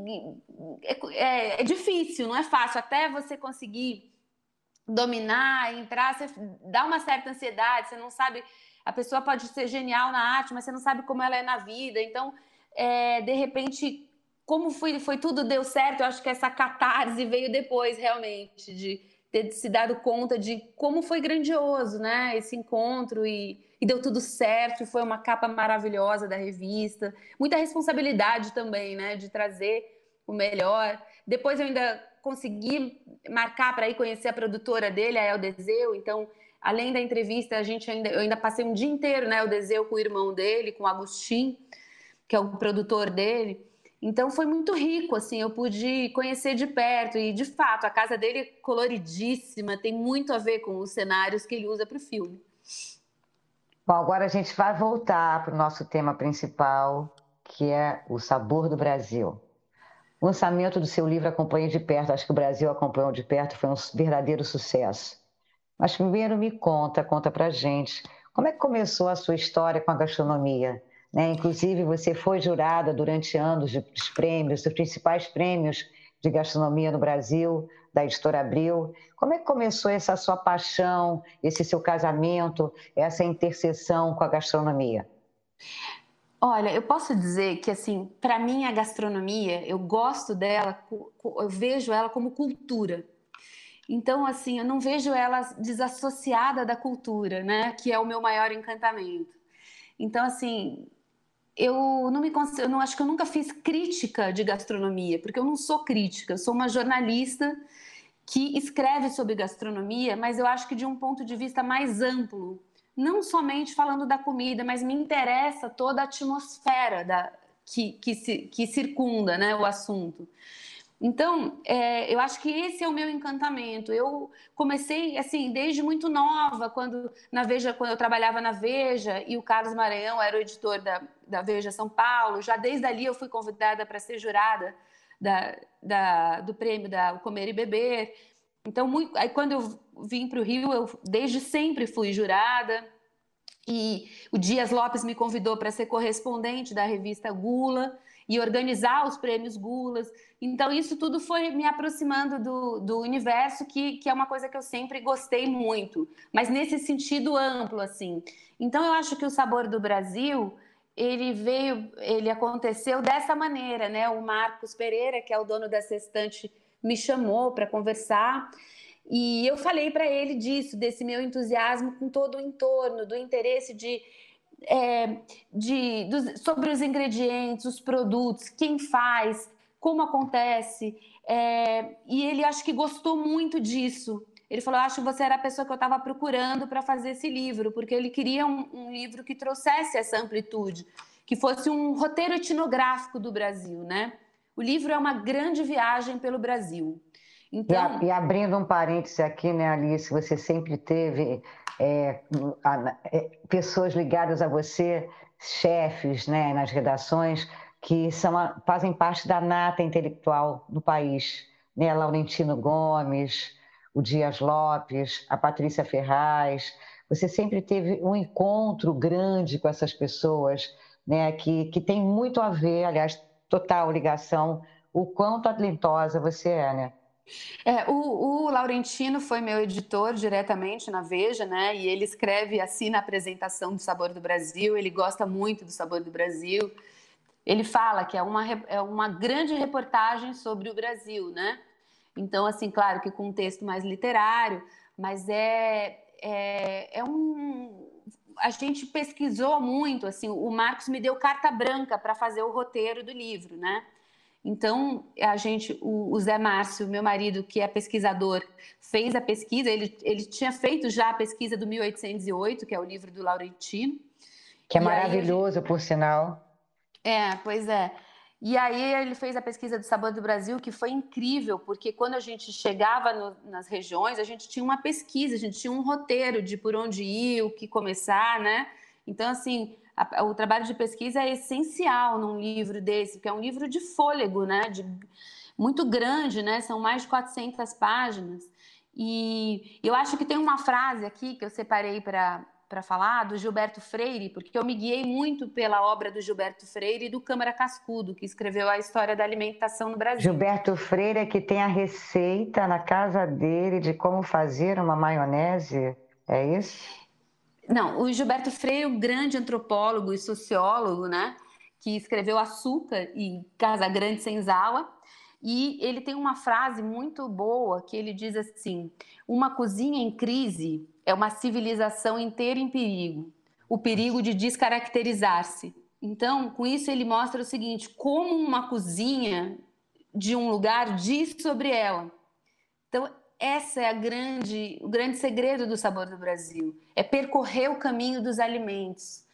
é, 1.12 1.60
é, 1.60 1.62
difícil 1.62 2.26
não 2.26 2.34
é 2.34 2.42
fácil 2.42 2.80
até 2.80 3.08
você 3.08 3.36
conseguir 3.36 4.10
dominar, 4.88 5.74
entrar, 5.74 6.14
você 6.14 6.26
dá 6.64 6.84
uma 6.84 6.98
certa 6.98 7.30
ansiedade, 7.30 7.88
você 7.88 7.96
não 7.96 8.10
sabe. 8.10 8.42
A 8.84 8.92
pessoa 8.92 9.20
pode 9.20 9.46
ser 9.48 9.66
genial 9.66 10.10
na 10.10 10.36
arte, 10.38 10.54
mas 10.54 10.64
você 10.64 10.72
não 10.72 10.80
sabe 10.80 11.02
como 11.02 11.22
ela 11.22 11.36
é 11.36 11.42
na 11.42 11.58
vida. 11.58 12.00
Então, 12.00 12.32
é, 12.74 13.20
de 13.20 13.32
repente, 13.32 14.08
como 14.46 14.70
foi, 14.70 14.98
foi 14.98 15.18
tudo 15.18 15.44
deu 15.44 15.62
certo, 15.62 16.00
eu 16.00 16.06
acho 16.06 16.22
que 16.22 16.28
essa 16.28 16.48
catarse 16.48 17.24
veio 17.26 17.52
depois, 17.52 17.98
realmente, 17.98 18.74
de 18.74 19.00
ter 19.30 19.52
se 19.52 19.68
dado 19.68 19.96
conta 19.96 20.38
de 20.38 20.60
como 20.74 21.02
foi 21.02 21.20
grandioso, 21.20 21.98
né? 21.98 22.34
Esse 22.34 22.56
encontro 22.56 23.26
e, 23.26 23.62
e 23.78 23.84
deu 23.84 24.00
tudo 24.00 24.20
certo, 24.20 24.86
foi 24.86 25.02
uma 25.02 25.18
capa 25.18 25.46
maravilhosa 25.46 26.26
da 26.26 26.36
revista. 26.36 27.14
Muita 27.38 27.58
responsabilidade 27.58 28.54
também, 28.54 28.96
né? 28.96 29.16
De 29.16 29.28
trazer 29.28 29.84
o 30.26 30.32
melhor. 30.32 30.98
Depois 31.26 31.60
eu 31.60 31.66
ainda 31.66 32.02
consegui 32.28 33.00
marcar 33.30 33.74
para 33.74 33.88
ir 33.88 33.94
conhecer 33.94 34.28
a 34.28 34.32
produtora 34.32 34.90
dele, 34.90 35.18
a 35.18 35.30
Eldezeu. 35.30 35.94
Então, 35.94 36.28
além 36.60 36.92
da 36.92 37.00
entrevista, 37.00 37.56
a 37.56 37.62
gente 37.62 37.90
ainda, 37.90 38.10
eu 38.10 38.20
ainda 38.20 38.36
passei 38.36 38.64
um 38.64 38.74
dia 38.74 38.88
inteiro, 38.88 39.26
né, 39.26 39.38
Eldezeu 39.38 39.86
com 39.86 39.94
o 39.94 39.98
irmão 39.98 40.34
dele, 40.34 40.72
com 40.72 40.84
o 40.84 40.86
Agostinho, 40.86 41.56
que 42.28 42.36
é 42.36 42.38
o 42.38 42.56
produtor 42.58 43.08
dele. 43.08 43.66
Então 44.00 44.30
foi 44.30 44.46
muito 44.46 44.74
rico, 44.74 45.16
assim, 45.16 45.40
eu 45.40 45.50
pude 45.50 46.10
conhecer 46.10 46.54
de 46.54 46.66
perto 46.66 47.18
e 47.18 47.32
de 47.32 47.44
fato 47.44 47.84
a 47.84 47.90
casa 47.90 48.16
dele 48.16 48.38
é 48.38 48.44
coloridíssima, 48.44 49.76
tem 49.76 49.92
muito 49.92 50.32
a 50.32 50.38
ver 50.38 50.60
com 50.60 50.76
os 50.76 50.92
cenários 50.92 51.46
que 51.46 51.54
ele 51.54 51.66
usa 51.66 51.84
para 51.84 51.96
o 51.96 52.00
filme. 52.00 52.40
Bom, 53.84 53.94
agora 53.94 54.26
a 54.26 54.28
gente 54.28 54.54
vai 54.54 54.76
voltar 54.76 55.44
para 55.44 55.54
o 55.54 55.56
nosso 55.56 55.84
tema 55.86 56.14
principal, 56.14 57.16
que 57.42 57.64
é 57.64 58.04
o 58.08 58.18
sabor 58.20 58.68
do 58.68 58.76
Brasil. 58.76 59.40
O 60.20 60.26
lançamento 60.26 60.80
do 60.80 60.86
seu 60.86 61.06
livro 61.06 61.28
Acompanhe 61.28 61.68
de 61.68 61.78
Perto, 61.78 62.12
acho 62.12 62.26
que 62.26 62.32
o 62.32 62.34
Brasil 62.34 62.68
acompanhou 62.68 63.12
de 63.12 63.22
perto, 63.22 63.56
foi 63.56 63.70
um 63.70 63.74
verdadeiro 63.94 64.44
sucesso. 64.44 65.16
Mas 65.78 65.96
primeiro 65.96 66.36
me 66.36 66.50
conta, 66.50 67.04
conta 67.04 67.30
pra 67.30 67.50
gente, 67.50 68.02
como 68.32 68.48
é 68.48 68.52
que 68.52 68.58
começou 68.58 69.08
a 69.08 69.14
sua 69.14 69.36
história 69.36 69.80
com 69.80 69.92
a 69.92 69.96
gastronomia? 69.96 70.82
Né? 71.12 71.30
Inclusive, 71.30 71.84
você 71.84 72.14
foi 72.14 72.40
jurada 72.40 72.92
durante 72.92 73.38
anos 73.38 73.72
dos 73.72 74.10
prêmios, 74.10 74.62
dos 74.62 74.72
principais 74.72 75.28
prêmios 75.28 75.84
de 76.20 76.30
gastronomia 76.30 76.90
no 76.90 76.98
Brasil, 76.98 77.68
da 77.94 78.04
Editora 78.04 78.40
Abril. 78.40 78.92
Como 79.16 79.34
é 79.34 79.38
que 79.38 79.44
começou 79.44 79.88
essa 79.88 80.16
sua 80.16 80.36
paixão, 80.36 81.22
esse 81.40 81.64
seu 81.64 81.80
casamento, 81.80 82.72
essa 82.96 83.22
interseção 83.22 84.14
com 84.14 84.24
a 84.24 84.28
gastronomia? 84.28 85.08
Olha, 86.40 86.72
eu 86.72 86.82
posso 86.82 87.16
dizer 87.16 87.56
que 87.56 87.70
assim, 87.70 88.10
para 88.20 88.38
mim 88.38 88.64
a 88.64 88.72
gastronomia, 88.72 89.66
eu 89.66 89.78
gosto 89.78 90.34
dela, 90.34 90.78
eu 90.90 91.48
vejo 91.48 91.92
ela 91.92 92.08
como 92.08 92.30
cultura. 92.30 93.04
Então, 93.88 94.26
assim, 94.26 94.58
eu 94.58 94.64
não 94.64 94.78
vejo 94.78 95.12
ela 95.12 95.40
desassociada 95.58 96.64
da 96.64 96.76
cultura, 96.76 97.42
né? 97.42 97.72
Que 97.72 97.90
é 97.90 97.98
o 97.98 98.04
meu 98.04 98.20
maior 98.20 98.52
encantamento. 98.52 99.34
Então, 99.98 100.24
assim, 100.24 100.86
eu 101.56 101.74
não 102.12 102.20
me 102.20 102.30
eu 102.58 102.68
não 102.68 102.80
acho 102.80 102.94
que 102.96 103.02
eu 103.02 103.06
nunca 103.06 103.26
fiz 103.26 103.50
crítica 103.50 104.32
de 104.32 104.44
gastronomia, 104.44 105.18
porque 105.20 105.40
eu 105.40 105.44
não 105.44 105.56
sou 105.56 105.84
crítica, 105.84 106.34
eu 106.34 106.38
sou 106.38 106.54
uma 106.54 106.68
jornalista 106.68 107.58
que 108.26 108.56
escreve 108.56 109.10
sobre 109.10 109.34
gastronomia, 109.34 110.16
mas 110.16 110.38
eu 110.38 110.46
acho 110.46 110.68
que 110.68 110.74
de 110.74 110.86
um 110.86 110.94
ponto 110.94 111.24
de 111.24 111.34
vista 111.34 111.62
mais 111.62 112.00
amplo, 112.00 112.62
não 112.98 113.22
somente 113.22 113.76
falando 113.76 114.04
da 114.04 114.18
comida, 114.18 114.64
mas 114.64 114.82
me 114.82 114.92
interessa 114.92 115.70
toda 115.70 116.02
a 116.02 116.04
atmosfera 116.04 117.04
da, 117.04 117.32
que, 117.64 117.92
que, 117.92 118.14
que 118.48 118.66
circunda 118.66 119.38
né, 119.38 119.54
o 119.54 119.64
assunto. 119.64 120.28
Então, 121.00 121.60
é, 121.64 122.12
eu 122.12 122.18
acho 122.18 122.40
que 122.40 122.50
esse 122.50 122.82
é 122.82 122.88
o 122.88 122.92
meu 122.92 123.08
encantamento. 123.08 123.92
Eu 123.92 124.32
comecei 124.52 125.16
assim 125.16 125.52
desde 125.52 125.80
muito 125.80 126.08
nova, 126.08 126.68
quando 126.68 127.08
na 127.30 127.44
Veja, 127.44 127.72
quando 127.72 127.90
eu 127.90 127.96
trabalhava 127.96 128.40
na 128.40 128.50
Veja 128.50 129.22
e 129.28 129.36
o 129.36 129.42
Carlos 129.42 129.74
Maranhão 129.74 130.20
era 130.20 130.36
o 130.36 130.40
editor 130.40 130.82
da, 130.82 131.00
da 131.24 131.40
Veja 131.40 131.70
São 131.70 131.88
Paulo. 131.88 132.42
Já 132.42 132.56
desde 132.56 132.84
ali 132.84 133.04
eu 133.04 133.14
fui 133.14 133.28
convidada 133.28 133.86
para 133.86 134.00
ser 134.00 134.18
jurada 134.18 134.74
da, 135.20 135.56
da, 135.80 136.40
do 136.40 136.52
prêmio 136.52 136.88
da 136.88 137.12
Comer 137.14 137.48
e 137.48 137.52
Beber. 137.52 138.12
Então, 138.68 138.86
muito, 138.86 139.16
aí 139.16 139.30
quando 139.30 139.52
eu 139.52 139.80
vim 140.02 140.28
para 140.28 140.40
o 140.40 140.42
Rio, 140.42 140.70
eu 140.74 141.00
desde 141.02 141.40
sempre 141.40 141.86
fui 141.86 142.12
jurada. 142.12 142.86
E 143.66 144.10
o 144.30 144.36
Dias 144.36 144.70
Lopes 144.70 145.02
me 145.02 145.14
convidou 145.14 145.56
para 145.56 145.70
ser 145.70 145.86
correspondente 145.86 146.74
da 146.74 146.84
revista 146.84 147.32
Gula 147.32 147.98
e 148.28 148.38
organizar 148.38 149.06
os 149.06 149.16
prêmios 149.16 149.56
Gulas. 149.56 150.12
Então, 150.40 150.70
isso 150.70 150.98
tudo 150.98 151.18
foi 151.18 151.50
me 151.50 151.64
aproximando 151.64 152.38
do, 152.38 152.80
do 152.80 153.00
universo, 153.00 153.64
que, 153.64 153.96
que 153.96 154.10
é 154.10 154.12
uma 154.12 154.26
coisa 154.26 154.50
que 154.50 154.56
eu 154.56 154.62
sempre 154.62 155.00
gostei 155.00 155.46
muito, 155.46 156.06
mas 156.30 156.50
nesse 156.50 156.78
sentido 156.78 157.38
amplo, 157.38 157.80
assim. 157.80 158.22
Então, 158.60 158.84
eu 158.84 158.92
acho 158.92 159.16
que 159.16 159.24
o 159.24 159.30
Sabor 159.30 159.66
do 159.66 159.80
Brasil, 159.80 160.54
ele 160.94 161.32
veio, 161.32 161.90
ele 161.96 162.28
aconteceu 162.28 163.00
dessa 163.00 163.34
maneira, 163.34 163.88
né? 163.88 164.10
O 164.10 164.20
Marcos 164.20 164.74
Pereira, 164.74 165.22
que 165.22 165.32
é 165.32 165.38
o 165.38 165.44
dono 165.44 165.70
da 165.70 165.80
Sextante, 165.80 166.52
me 166.82 166.96
chamou 166.96 167.52
para 167.52 167.66
conversar. 167.66 168.50
E 169.10 169.46
eu 169.46 169.56
falei 169.56 169.90
para 169.90 170.06
ele 170.06 170.34
disso, 170.34 170.76
desse 170.76 171.04
meu 171.04 171.20
entusiasmo 171.20 171.92
com 171.92 172.08
todo 172.08 172.36
o 172.36 172.40
entorno, 172.40 173.06
do 173.06 173.16
interesse 173.16 173.72
de 173.72 174.02
é, 174.66 175.18
de, 175.52 176.04
dos, 176.04 176.40
sobre 176.40 176.70
os 176.70 176.80
ingredientes, 176.80 177.64
os 177.64 177.80
produtos, 177.80 178.48
quem 178.48 178.78
faz, 178.78 179.50
como 179.78 180.02
acontece. 180.02 180.96
É, 181.28 181.96
e 182.06 182.24
ele 182.24 182.44
acho 182.44 182.64
que 182.64 182.72
gostou 182.72 183.16
muito 183.16 183.60
disso. 183.60 184.24
Ele 184.50 184.60
falou: 184.60 184.80
Acho 184.80 184.96
que 184.96 185.00
você 185.02 185.22
era 185.22 185.34
a 185.34 185.38
pessoa 185.38 185.64
que 185.64 185.72
eu 185.72 185.74
estava 185.74 185.98
procurando 185.98 186.66
para 186.66 186.82
fazer 186.82 187.10
esse 187.10 187.28
livro, 187.28 187.70
porque 187.70 187.94
ele 187.94 188.10
queria 188.10 188.46
um, 188.46 188.68
um, 188.72 188.92
livro 188.92 189.22
que 189.22 189.34
trouxesse 189.34 189.98
essa 189.98 190.18
amplitude, 190.18 190.86
que 191.26 191.36
fosse 191.36 191.68
um 191.68 191.92
roteiro 191.92 192.34
etnográfico 192.34 193.20
do 193.20 193.30
Brasil, 193.30 193.82
né? 193.84 194.14
O 194.58 194.62
livro 194.62 194.92
é 194.92 194.98
uma 194.98 195.14
grande 195.14 195.62
viagem 195.62 196.18
pelo 196.18 196.36
Brasil. 196.36 197.00
Então... 197.52 198.02
E, 198.02 198.06
e 198.06 198.10
abrindo 198.10 198.58
um 198.58 198.64
parêntese 198.64 199.22
aqui, 199.22 199.52
né, 199.52 199.68
Alice, 199.68 200.10
você 200.10 200.36
sempre 200.36 200.76
teve 200.76 201.40
é, 201.78 202.22
é, 203.04 203.38
pessoas 203.48 203.94
ligadas 203.94 204.42
a 204.42 204.48
você, 204.48 205.08
chefes 205.38 206.26
né, 206.26 206.52
nas 206.52 206.72
redações, 206.72 207.48
que 207.80 208.10
são 208.10 208.34
fazem 208.66 208.92
parte 208.92 209.28
da 209.28 209.40
nata 209.40 209.80
intelectual 209.80 210.66
do 210.68 210.80
país. 210.80 211.46
Né? 211.76 211.94
Laurentino 211.94 212.56
Gomes, 212.56 213.56
o 213.94 214.02
Dias 214.02 214.40
Lopes, 214.40 215.24
a 215.30 215.36
Patrícia 215.36 215.84
Ferraz. 215.84 216.74
Você 217.08 217.28
sempre 217.28 217.62
teve 217.62 218.00
um 218.02 218.16
encontro 218.16 218.92
grande 218.92 219.56
com 219.60 219.68
essas 219.68 219.94
pessoas, 219.94 220.68
né, 221.06 221.30
que, 221.30 221.66
que 221.66 221.80
tem 221.80 222.02
muito 222.02 222.40
a 222.40 222.50
ver, 222.50 222.82
aliás, 222.86 223.22
total 223.48 223.90
ligação, 223.90 224.62
o 224.92 225.06
quanto 225.06 225.44
talentosa 225.44 226.20
você 226.20 226.50
é, 226.50 226.74
né? 226.74 226.92
É, 227.64 227.84
o, 227.90 228.46
o, 228.46 228.50
Laurentino 228.50 229.20
foi 229.20 229.40
meu 229.40 229.60
editor 229.60 230.14
diretamente 230.14 230.90
na 230.90 231.02
Veja, 231.02 231.44
né? 231.44 231.76
E 231.76 231.86
ele 231.86 232.04
escreve 232.04 232.60
assim 232.60 232.88
na 232.88 233.00
apresentação 233.00 233.74
do 233.74 233.82
Sabor 233.82 234.14
do 234.14 234.20
Brasil. 234.20 234.76
Ele 234.76 234.88
gosta 234.88 235.26
muito 235.26 235.64
do 235.64 235.70
Sabor 235.70 236.00
do 236.00 236.10
Brasil. 236.10 236.72
Ele 237.44 237.64
fala 237.64 238.04
que 238.04 238.16
é 238.16 238.22
uma, 238.22 238.44
é 238.66 238.80
uma 238.80 239.08
grande 239.08 239.54
reportagem 239.54 240.32
sobre 240.32 240.70
o 240.70 240.74
Brasil, 240.74 241.30
né? 241.30 241.58
Então, 242.16 242.46
assim, 242.46 242.70
claro 242.70 243.00
que 243.00 243.10
com 243.10 243.28
um 243.28 243.32
texto 243.32 243.64
mais 243.64 243.84
literário, 243.84 244.62
mas 244.96 245.28
é, 245.28 245.98
é, 246.20 246.98
é 246.98 247.04
um. 247.04 247.88
A 248.40 248.50
gente 248.50 248.86
pesquisou 248.86 249.60
muito, 249.60 250.06
assim, 250.06 250.28
o 250.28 250.50
Marcos 250.50 250.88
me 250.88 251.00
deu 251.00 251.16
carta 251.16 251.50
branca 251.50 251.98
para 251.98 252.14
fazer 252.14 252.42
o 252.42 252.50
roteiro 252.50 253.04
do 253.04 253.12
livro, 253.12 253.56
né? 253.56 253.84
Então, 254.44 255.04
a 255.20 255.36
gente, 255.36 255.76
o, 255.80 256.12
o, 256.12 256.20
Zé 256.20 256.38
Márcio, 256.38 256.86
meu 256.86 257.02
marido, 257.02 257.42
que 257.42 257.60
é 257.60 257.68
pesquisador, 257.68 258.42
fez 258.80 259.14
a 259.14 259.20
pesquisa, 259.20 259.68
ele, 259.68 259.98
ele 260.02 260.24
tinha 260.24 260.52
feito 260.52 260.88
já 260.88 261.10
a 261.10 261.14
pesquisa 261.14 261.56
do 261.56 261.66
1808, 261.66 262.64
que 262.64 262.74
é 262.74 262.80
o 262.80 262.84
livro 262.84 263.10
do 263.10 263.22
Laurentino. 263.22 263.98
Que 264.68 264.78
é 264.78 264.80
maravilhoso, 264.80 265.56
gente... 265.56 265.66
por 265.66 265.80
sinal. 265.80 266.44
É, 267.02 267.36
pois 267.36 267.68
é. 267.68 267.92
E 268.40 268.56
aí 268.56 268.94
ele 268.94 269.16
fez 269.16 269.34
a 269.34 269.42
pesquisa 269.42 269.78
do 269.78 269.84
Sabor 269.84 270.12
do 270.12 270.22
Brasil, 270.22 270.60
que 270.60 270.70
foi 270.70 270.90
incrível, 270.90 271.58
porque 271.58 271.92
quando 271.92 272.14
a 272.14 272.20
gente 272.20 272.52
chegava 272.52 273.12
no, 273.12 273.36
nas 273.50 273.66
regiões, 273.66 274.18
a 274.18 274.24
gente 274.24 274.48
tinha 274.48 274.64
uma 274.64 274.76
pesquisa, 274.76 275.34
a 275.34 275.38
gente 275.38 275.58
tinha 275.58 275.72
um 275.72 275.82
roteiro 275.82 276.40
de 276.40 276.56
por 276.56 276.76
onde 276.76 277.02
ir, 277.02 277.42
o 277.42 277.50
que 277.50 277.66
começar, 277.66 278.38
né? 278.38 278.68
Então, 279.04 279.28
assim, 279.28 279.76
a, 279.96 280.22
o 280.22 280.34
trabalho 280.34 280.64
de 280.64 280.74
pesquisa 280.74 281.20
é 281.20 281.32
essencial 281.32 282.18
num 282.18 282.40
livro 282.40 282.80
desse, 282.80 283.14
porque 283.14 283.28
é 283.28 283.32
um 283.32 283.40
livro 283.40 283.68
de 283.68 283.80
fôlego, 283.80 284.44
né? 284.46 284.70
De, 284.70 284.84
muito 285.56 285.84
grande, 285.84 286.40
né? 286.40 286.60
São 286.60 286.78
mais 286.78 287.02
de 287.02 287.08
400 287.08 287.74
páginas. 287.74 288.44
E 288.94 289.80
eu 289.82 289.94
acho 289.94 290.16
que 290.16 290.24
tem 290.24 290.38
uma 290.38 290.58
frase 290.58 291.04
aqui 291.04 291.34
que 291.34 291.44
eu 291.44 291.50
separei 291.50 292.00
para 292.00 292.46
para 292.68 292.82
falar 292.82 293.24
do 293.24 293.36
Gilberto 293.36 293.80
Freire, 293.80 294.28
porque 294.28 294.56
eu 294.56 294.64
me 294.64 294.74
guiei 294.74 295.04
muito 295.04 295.48
pela 295.48 295.80
obra 295.80 296.10
do 296.10 296.20
Gilberto 296.20 296.66
Freire 296.66 297.06
e 297.06 297.08
do 297.08 297.20
Câmara 297.20 297.52
Cascudo, 297.52 298.14
que 298.14 298.26
escreveu 298.26 298.68
a 298.68 298.78
história 298.78 299.16
da 299.16 299.24
alimentação 299.24 299.88
no 299.88 299.96
Brasil. 299.96 300.20
Gilberto 300.20 300.76
Freire 300.76 301.20
é 301.20 301.26
que 301.26 301.40
tem 301.40 301.62
a 301.62 301.66
receita 301.66 302.68
na 302.68 302.78
casa 302.78 303.26
dele 303.26 303.80
de 303.80 303.94
como 303.94 304.22
fazer 304.22 304.78
uma 304.78 304.94
maionese, 304.94 305.96
é 306.28 306.58
isso? 306.58 306.86
Não, 307.66 308.02
o 308.02 308.12
Gilberto 308.12 308.50
Freire, 308.50 308.86
o 308.86 308.98
grande 308.98 309.38
antropólogo 309.38 310.12
e 310.12 310.18
sociólogo, 310.18 311.06
né, 311.06 311.36
que 311.80 311.96
escreveu 311.96 312.38
Açúcar 312.38 313.08
e 313.14 313.40
Casa 313.56 313.88
Grande 313.88 314.22
Senzala, 314.22 314.88
e 315.42 315.78
ele 315.80 316.00
tem 316.00 316.14
uma 316.14 316.34
frase 316.34 316.82
muito 316.82 317.28
boa 317.28 317.82
que 317.82 317.96
ele 317.96 318.12
diz 318.12 318.34
assim: 318.36 318.90
uma 319.26 319.54
cozinha 319.54 320.02
em 320.02 320.10
crise 320.10 320.88
é 321.06 321.14
uma 321.14 321.30
civilização 321.30 322.18
inteira 322.18 322.58
em 322.58 322.68
perigo, 322.68 323.32
o 323.68 323.78
perigo 323.78 324.20
de 324.20 324.34
descaracterizar-se. 324.34 325.74
Então, 326.00 326.50
com 326.50 326.66
isso 326.66 326.90
ele 326.90 327.04
mostra 327.04 327.40
o 327.40 327.44
seguinte: 327.44 327.88
como 327.90 328.34
uma 328.34 328.68
cozinha 328.68 329.58
de 330.14 330.34
um 330.34 330.50
lugar 330.50 330.96
diz 330.96 331.36
sobre 331.40 331.70
ela. 331.70 332.10
Então, 332.88 333.08
essa 333.38 333.80
é 333.80 333.88
a 333.88 333.92
grande, 333.92 334.78
o 334.82 334.88
grande 334.88 335.16
segredo 335.16 335.66
do 335.66 335.76
sabor 335.76 336.06
do 336.06 336.16
Brasil, 336.16 336.76
é 336.96 337.02
percorrer 337.02 337.70
o 337.70 337.78
caminho 337.78 338.22
dos 338.22 338.40
alimentos. 338.40 339.24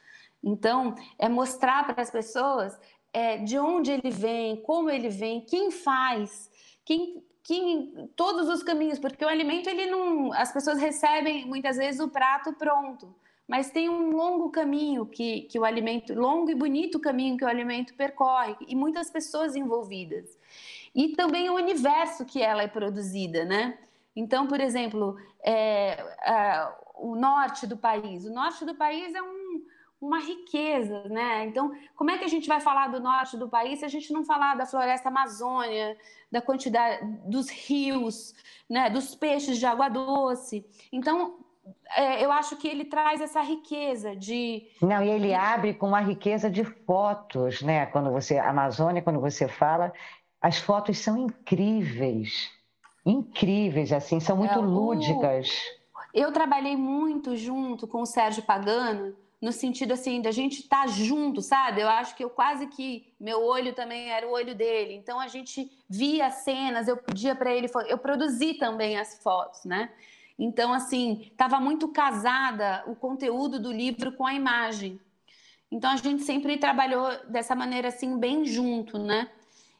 Então, 0.42 0.94
é 1.18 1.26
mostrar 1.26 1.86
para 1.86 2.02
as 2.02 2.10
pessoas 2.10 2.78
é, 3.14 3.38
de 3.38 3.56
onde 3.58 3.92
ele 3.92 4.10
vem, 4.10 4.56
como 4.56 4.90
ele 4.90 5.08
vem, 5.08 5.40
quem 5.40 5.70
faz, 5.70 6.50
quem, 6.84 7.22
quem, 7.44 8.10
todos 8.16 8.48
os 8.48 8.62
caminhos, 8.62 8.98
porque 8.98 9.24
o 9.24 9.28
alimento 9.28 9.70
ele 9.70 9.86
não, 9.86 10.32
as 10.32 10.52
pessoas 10.52 10.78
recebem 10.78 11.46
muitas 11.46 11.76
vezes 11.76 12.00
o 12.00 12.08
prato 12.08 12.52
pronto, 12.52 13.14
mas 13.46 13.70
tem 13.70 13.88
um 13.88 14.10
longo 14.10 14.50
caminho 14.50 15.06
que, 15.06 15.42
que 15.42 15.58
o 15.58 15.64
alimento, 15.64 16.12
longo 16.12 16.50
e 16.50 16.54
bonito 16.54 16.98
caminho 16.98 17.36
que 17.36 17.44
o 17.44 17.48
alimento 17.48 17.94
percorre 17.94 18.56
e 18.66 18.74
muitas 18.74 19.08
pessoas 19.10 19.54
envolvidas 19.54 20.36
e 20.94 21.10
também 21.10 21.48
o 21.50 21.54
universo 21.54 22.24
que 22.24 22.42
ela 22.42 22.62
é 22.62 22.68
produzida, 22.68 23.44
né? 23.44 23.78
Então, 24.16 24.46
por 24.46 24.60
exemplo, 24.60 25.16
é, 25.44 25.98
o 26.94 27.16
norte 27.16 27.66
do 27.66 27.76
país. 27.76 28.24
O 28.24 28.32
norte 28.32 28.64
do 28.64 28.74
país 28.74 29.12
é 29.14 29.20
um, 29.20 29.43
uma 30.06 30.20
riqueza, 30.20 31.04
né? 31.08 31.44
Então, 31.46 31.72
como 31.96 32.10
é 32.10 32.18
que 32.18 32.24
a 32.24 32.28
gente 32.28 32.48
vai 32.48 32.60
falar 32.60 32.88
do 32.88 33.00
norte 33.00 33.36
do 33.36 33.48
país 33.48 33.78
se 33.78 33.84
a 33.84 33.88
gente 33.88 34.12
não 34.12 34.24
falar 34.24 34.54
da 34.54 34.66
floresta 34.66 35.08
amazônia, 35.08 35.96
da 36.30 36.40
quantidade 36.40 37.04
dos 37.26 37.48
rios, 37.48 38.34
né? 38.68 38.90
Dos 38.90 39.14
peixes 39.14 39.58
de 39.58 39.66
água 39.66 39.88
doce? 39.88 40.66
Então, 40.92 41.38
é, 41.96 42.24
eu 42.24 42.30
acho 42.30 42.56
que 42.56 42.68
ele 42.68 42.84
traz 42.84 43.20
essa 43.20 43.40
riqueza 43.40 44.14
de. 44.14 44.68
Não, 44.82 45.02
e 45.02 45.08
ele 45.08 45.34
abre 45.34 45.74
com 45.74 45.88
uma 45.88 46.00
riqueza 46.00 46.50
de 46.50 46.64
fotos, 46.64 47.62
né? 47.62 47.86
Quando 47.86 48.10
você. 48.10 48.38
Amazônia, 48.38 49.02
quando 49.02 49.20
você 49.20 49.48
fala, 49.48 49.92
as 50.40 50.58
fotos 50.58 50.98
são 50.98 51.16
incríveis 51.16 52.52
incríveis, 53.04 53.92
assim, 53.92 54.18
são 54.18 54.36
muito 54.36 54.58
é, 54.58 54.62
lúdicas. 54.62 55.50
Eu 56.12 56.32
trabalhei 56.32 56.76
muito 56.76 57.36
junto 57.36 57.86
com 57.86 58.02
o 58.02 58.06
Sérgio 58.06 58.42
Pagano, 58.42 59.14
no 59.44 59.52
sentido 59.52 59.92
assim, 59.92 60.22
da 60.22 60.30
gente 60.30 60.60
estar 60.60 60.84
tá 60.84 60.86
junto, 60.86 61.42
sabe? 61.42 61.82
Eu 61.82 61.88
acho 61.90 62.16
que 62.16 62.24
eu 62.24 62.30
quase 62.30 62.66
que 62.66 63.12
meu 63.20 63.44
olho 63.44 63.74
também 63.74 64.10
era 64.10 64.26
o 64.26 64.30
olho 64.30 64.54
dele. 64.54 64.94
Então 64.94 65.20
a 65.20 65.28
gente 65.28 65.70
via 65.86 66.30
cenas, 66.30 66.88
eu 66.88 66.96
pedia 66.96 67.36
para 67.36 67.52
ele, 67.52 67.68
eu 67.86 67.98
produzi 67.98 68.54
também 68.54 68.96
as 68.98 69.22
fotos, 69.22 69.66
né? 69.66 69.92
Então 70.38 70.72
assim, 70.72 71.28
estava 71.30 71.60
muito 71.60 71.88
casada 71.88 72.84
o 72.86 72.96
conteúdo 72.96 73.60
do 73.60 73.70
livro 73.70 74.12
com 74.12 74.26
a 74.26 74.32
imagem. 74.32 74.98
Então 75.70 75.90
a 75.90 75.96
gente 75.96 76.22
sempre 76.22 76.56
trabalhou 76.56 77.06
dessa 77.28 77.54
maneira 77.54 77.88
assim 77.88 78.18
bem 78.18 78.46
junto, 78.46 78.98
né? 78.98 79.30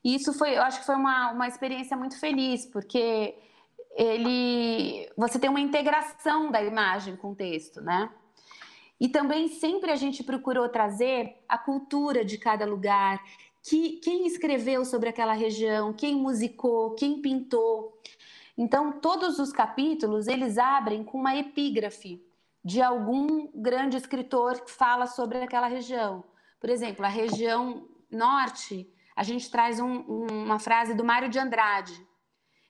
E 0.04 0.14
isso 0.14 0.34
foi, 0.34 0.58
eu 0.58 0.62
acho 0.62 0.80
que 0.80 0.86
foi 0.86 0.96
uma, 0.96 1.32
uma 1.32 1.48
experiência 1.48 1.96
muito 1.96 2.20
feliz, 2.20 2.66
porque 2.66 3.34
ele, 3.96 5.10
você 5.16 5.38
tem 5.38 5.48
uma 5.48 5.60
integração 5.60 6.50
da 6.50 6.62
imagem 6.62 7.16
com 7.16 7.30
o 7.30 7.34
texto, 7.34 7.80
né? 7.80 8.10
E 9.04 9.08
também 9.10 9.48
sempre 9.48 9.90
a 9.92 9.96
gente 9.96 10.24
procurou 10.24 10.66
trazer 10.66 11.36
a 11.46 11.58
cultura 11.58 12.24
de 12.24 12.38
cada 12.38 12.64
lugar, 12.64 13.22
que, 13.62 13.98
quem 13.98 14.26
escreveu 14.26 14.82
sobre 14.82 15.10
aquela 15.10 15.34
região, 15.34 15.92
quem 15.92 16.16
musicou, 16.16 16.94
quem 16.94 17.20
pintou. 17.20 18.00
Então, 18.56 18.92
todos 18.92 19.38
os 19.38 19.52
capítulos, 19.52 20.26
eles 20.26 20.56
abrem 20.56 21.04
com 21.04 21.18
uma 21.18 21.36
epígrafe. 21.36 22.24
de 22.64 22.80
algum 22.80 23.46
grande 23.54 23.98
escritor 23.98 24.62
que 24.62 24.70
fala 24.70 25.06
sobre 25.06 25.36
aquela 25.36 25.66
região. 25.66 26.24
Por 26.58 26.70
exemplo, 26.70 27.04
a 27.04 27.08
região 27.08 27.86
norte, 28.10 28.90
a 29.14 29.22
gente 29.22 29.50
traz 29.50 29.80
um, 29.80 29.98
uma 30.46 30.58
frase 30.58 30.94
do 30.94 31.04
Mário 31.04 31.28
de 31.28 31.38
Andrade, 31.38 31.94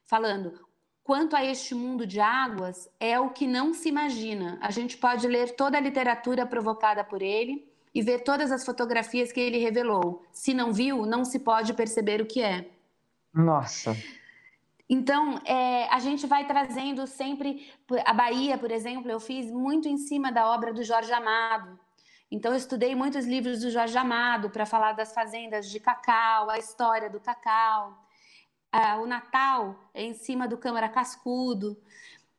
falando: 0.05 0.64
quanto 1.05 1.37
a 1.37 1.45
este 1.45 1.75
mundo 1.75 2.07
de 2.07 2.19
águas, 2.19 2.91
é 2.99 3.21
o 3.21 3.29
que 3.29 3.47
não 3.47 3.75
se 3.75 3.91
imagina. 3.91 4.59
A 4.63 4.71
gente 4.71 4.97
pode 4.97 5.29
ler 5.29 5.55
toda 5.55 5.77
a 5.77 5.81
literatura 5.81 6.47
provocada 6.47 7.05
por 7.05 7.21
ele 7.21 7.71
e 7.95 8.01
ver 8.01 8.21
todas 8.21 8.51
as 8.51 8.65
fotografias 8.65 9.31
que 9.31 9.39
ele 9.39 9.59
revelou. 9.59 10.25
Se 10.33 10.55
não 10.55 10.73
viu, 10.73 11.05
não 11.05 11.25
se 11.25 11.39
pode 11.39 11.75
perceber 11.75 12.23
o 12.23 12.27
que 12.27 12.41
é. 12.43 12.69
Nossa. 13.33 13.95
Então, 14.89 15.41
é, 15.45 15.87
a 15.89 15.99
gente 15.99 16.27
vai 16.27 16.47
trazendo 16.47 17.07
sempre. 17.07 17.71
A 18.05 18.13
Bahia, 18.15 18.57
por 18.57 18.71
exemplo, 18.71 19.11
eu 19.11 19.21
fiz 19.21 19.51
muito 19.51 19.89
em 19.89 19.99
cima 19.99 20.33
da 20.33 20.51
obra 20.51 20.73
do 20.73 20.83
Jorge 20.83 21.13
Amado. 21.13 21.79
Então, 22.31 22.53
eu 22.53 22.57
estudei 22.57 22.95
muitos 22.95 23.27
livros 23.27 23.61
do 23.61 23.71
Jorge 23.71 23.97
Amado 23.97 24.49
para 24.51 24.65
falar 24.65 24.93
das 24.93 25.13
fazendas 25.13 25.71
de 25.71 25.79
cacau, 25.79 26.51
a 26.51 26.59
história 26.59 27.11
do 27.11 27.21
cacau. 27.21 28.04
O 29.01 29.07
Natal 29.07 29.89
é 29.95 30.03
em 30.03 30.15
cima 30.15 30.49
do 30.49 30.59
Câmara 30.59 30.89
Cascudo. 30.89 31.77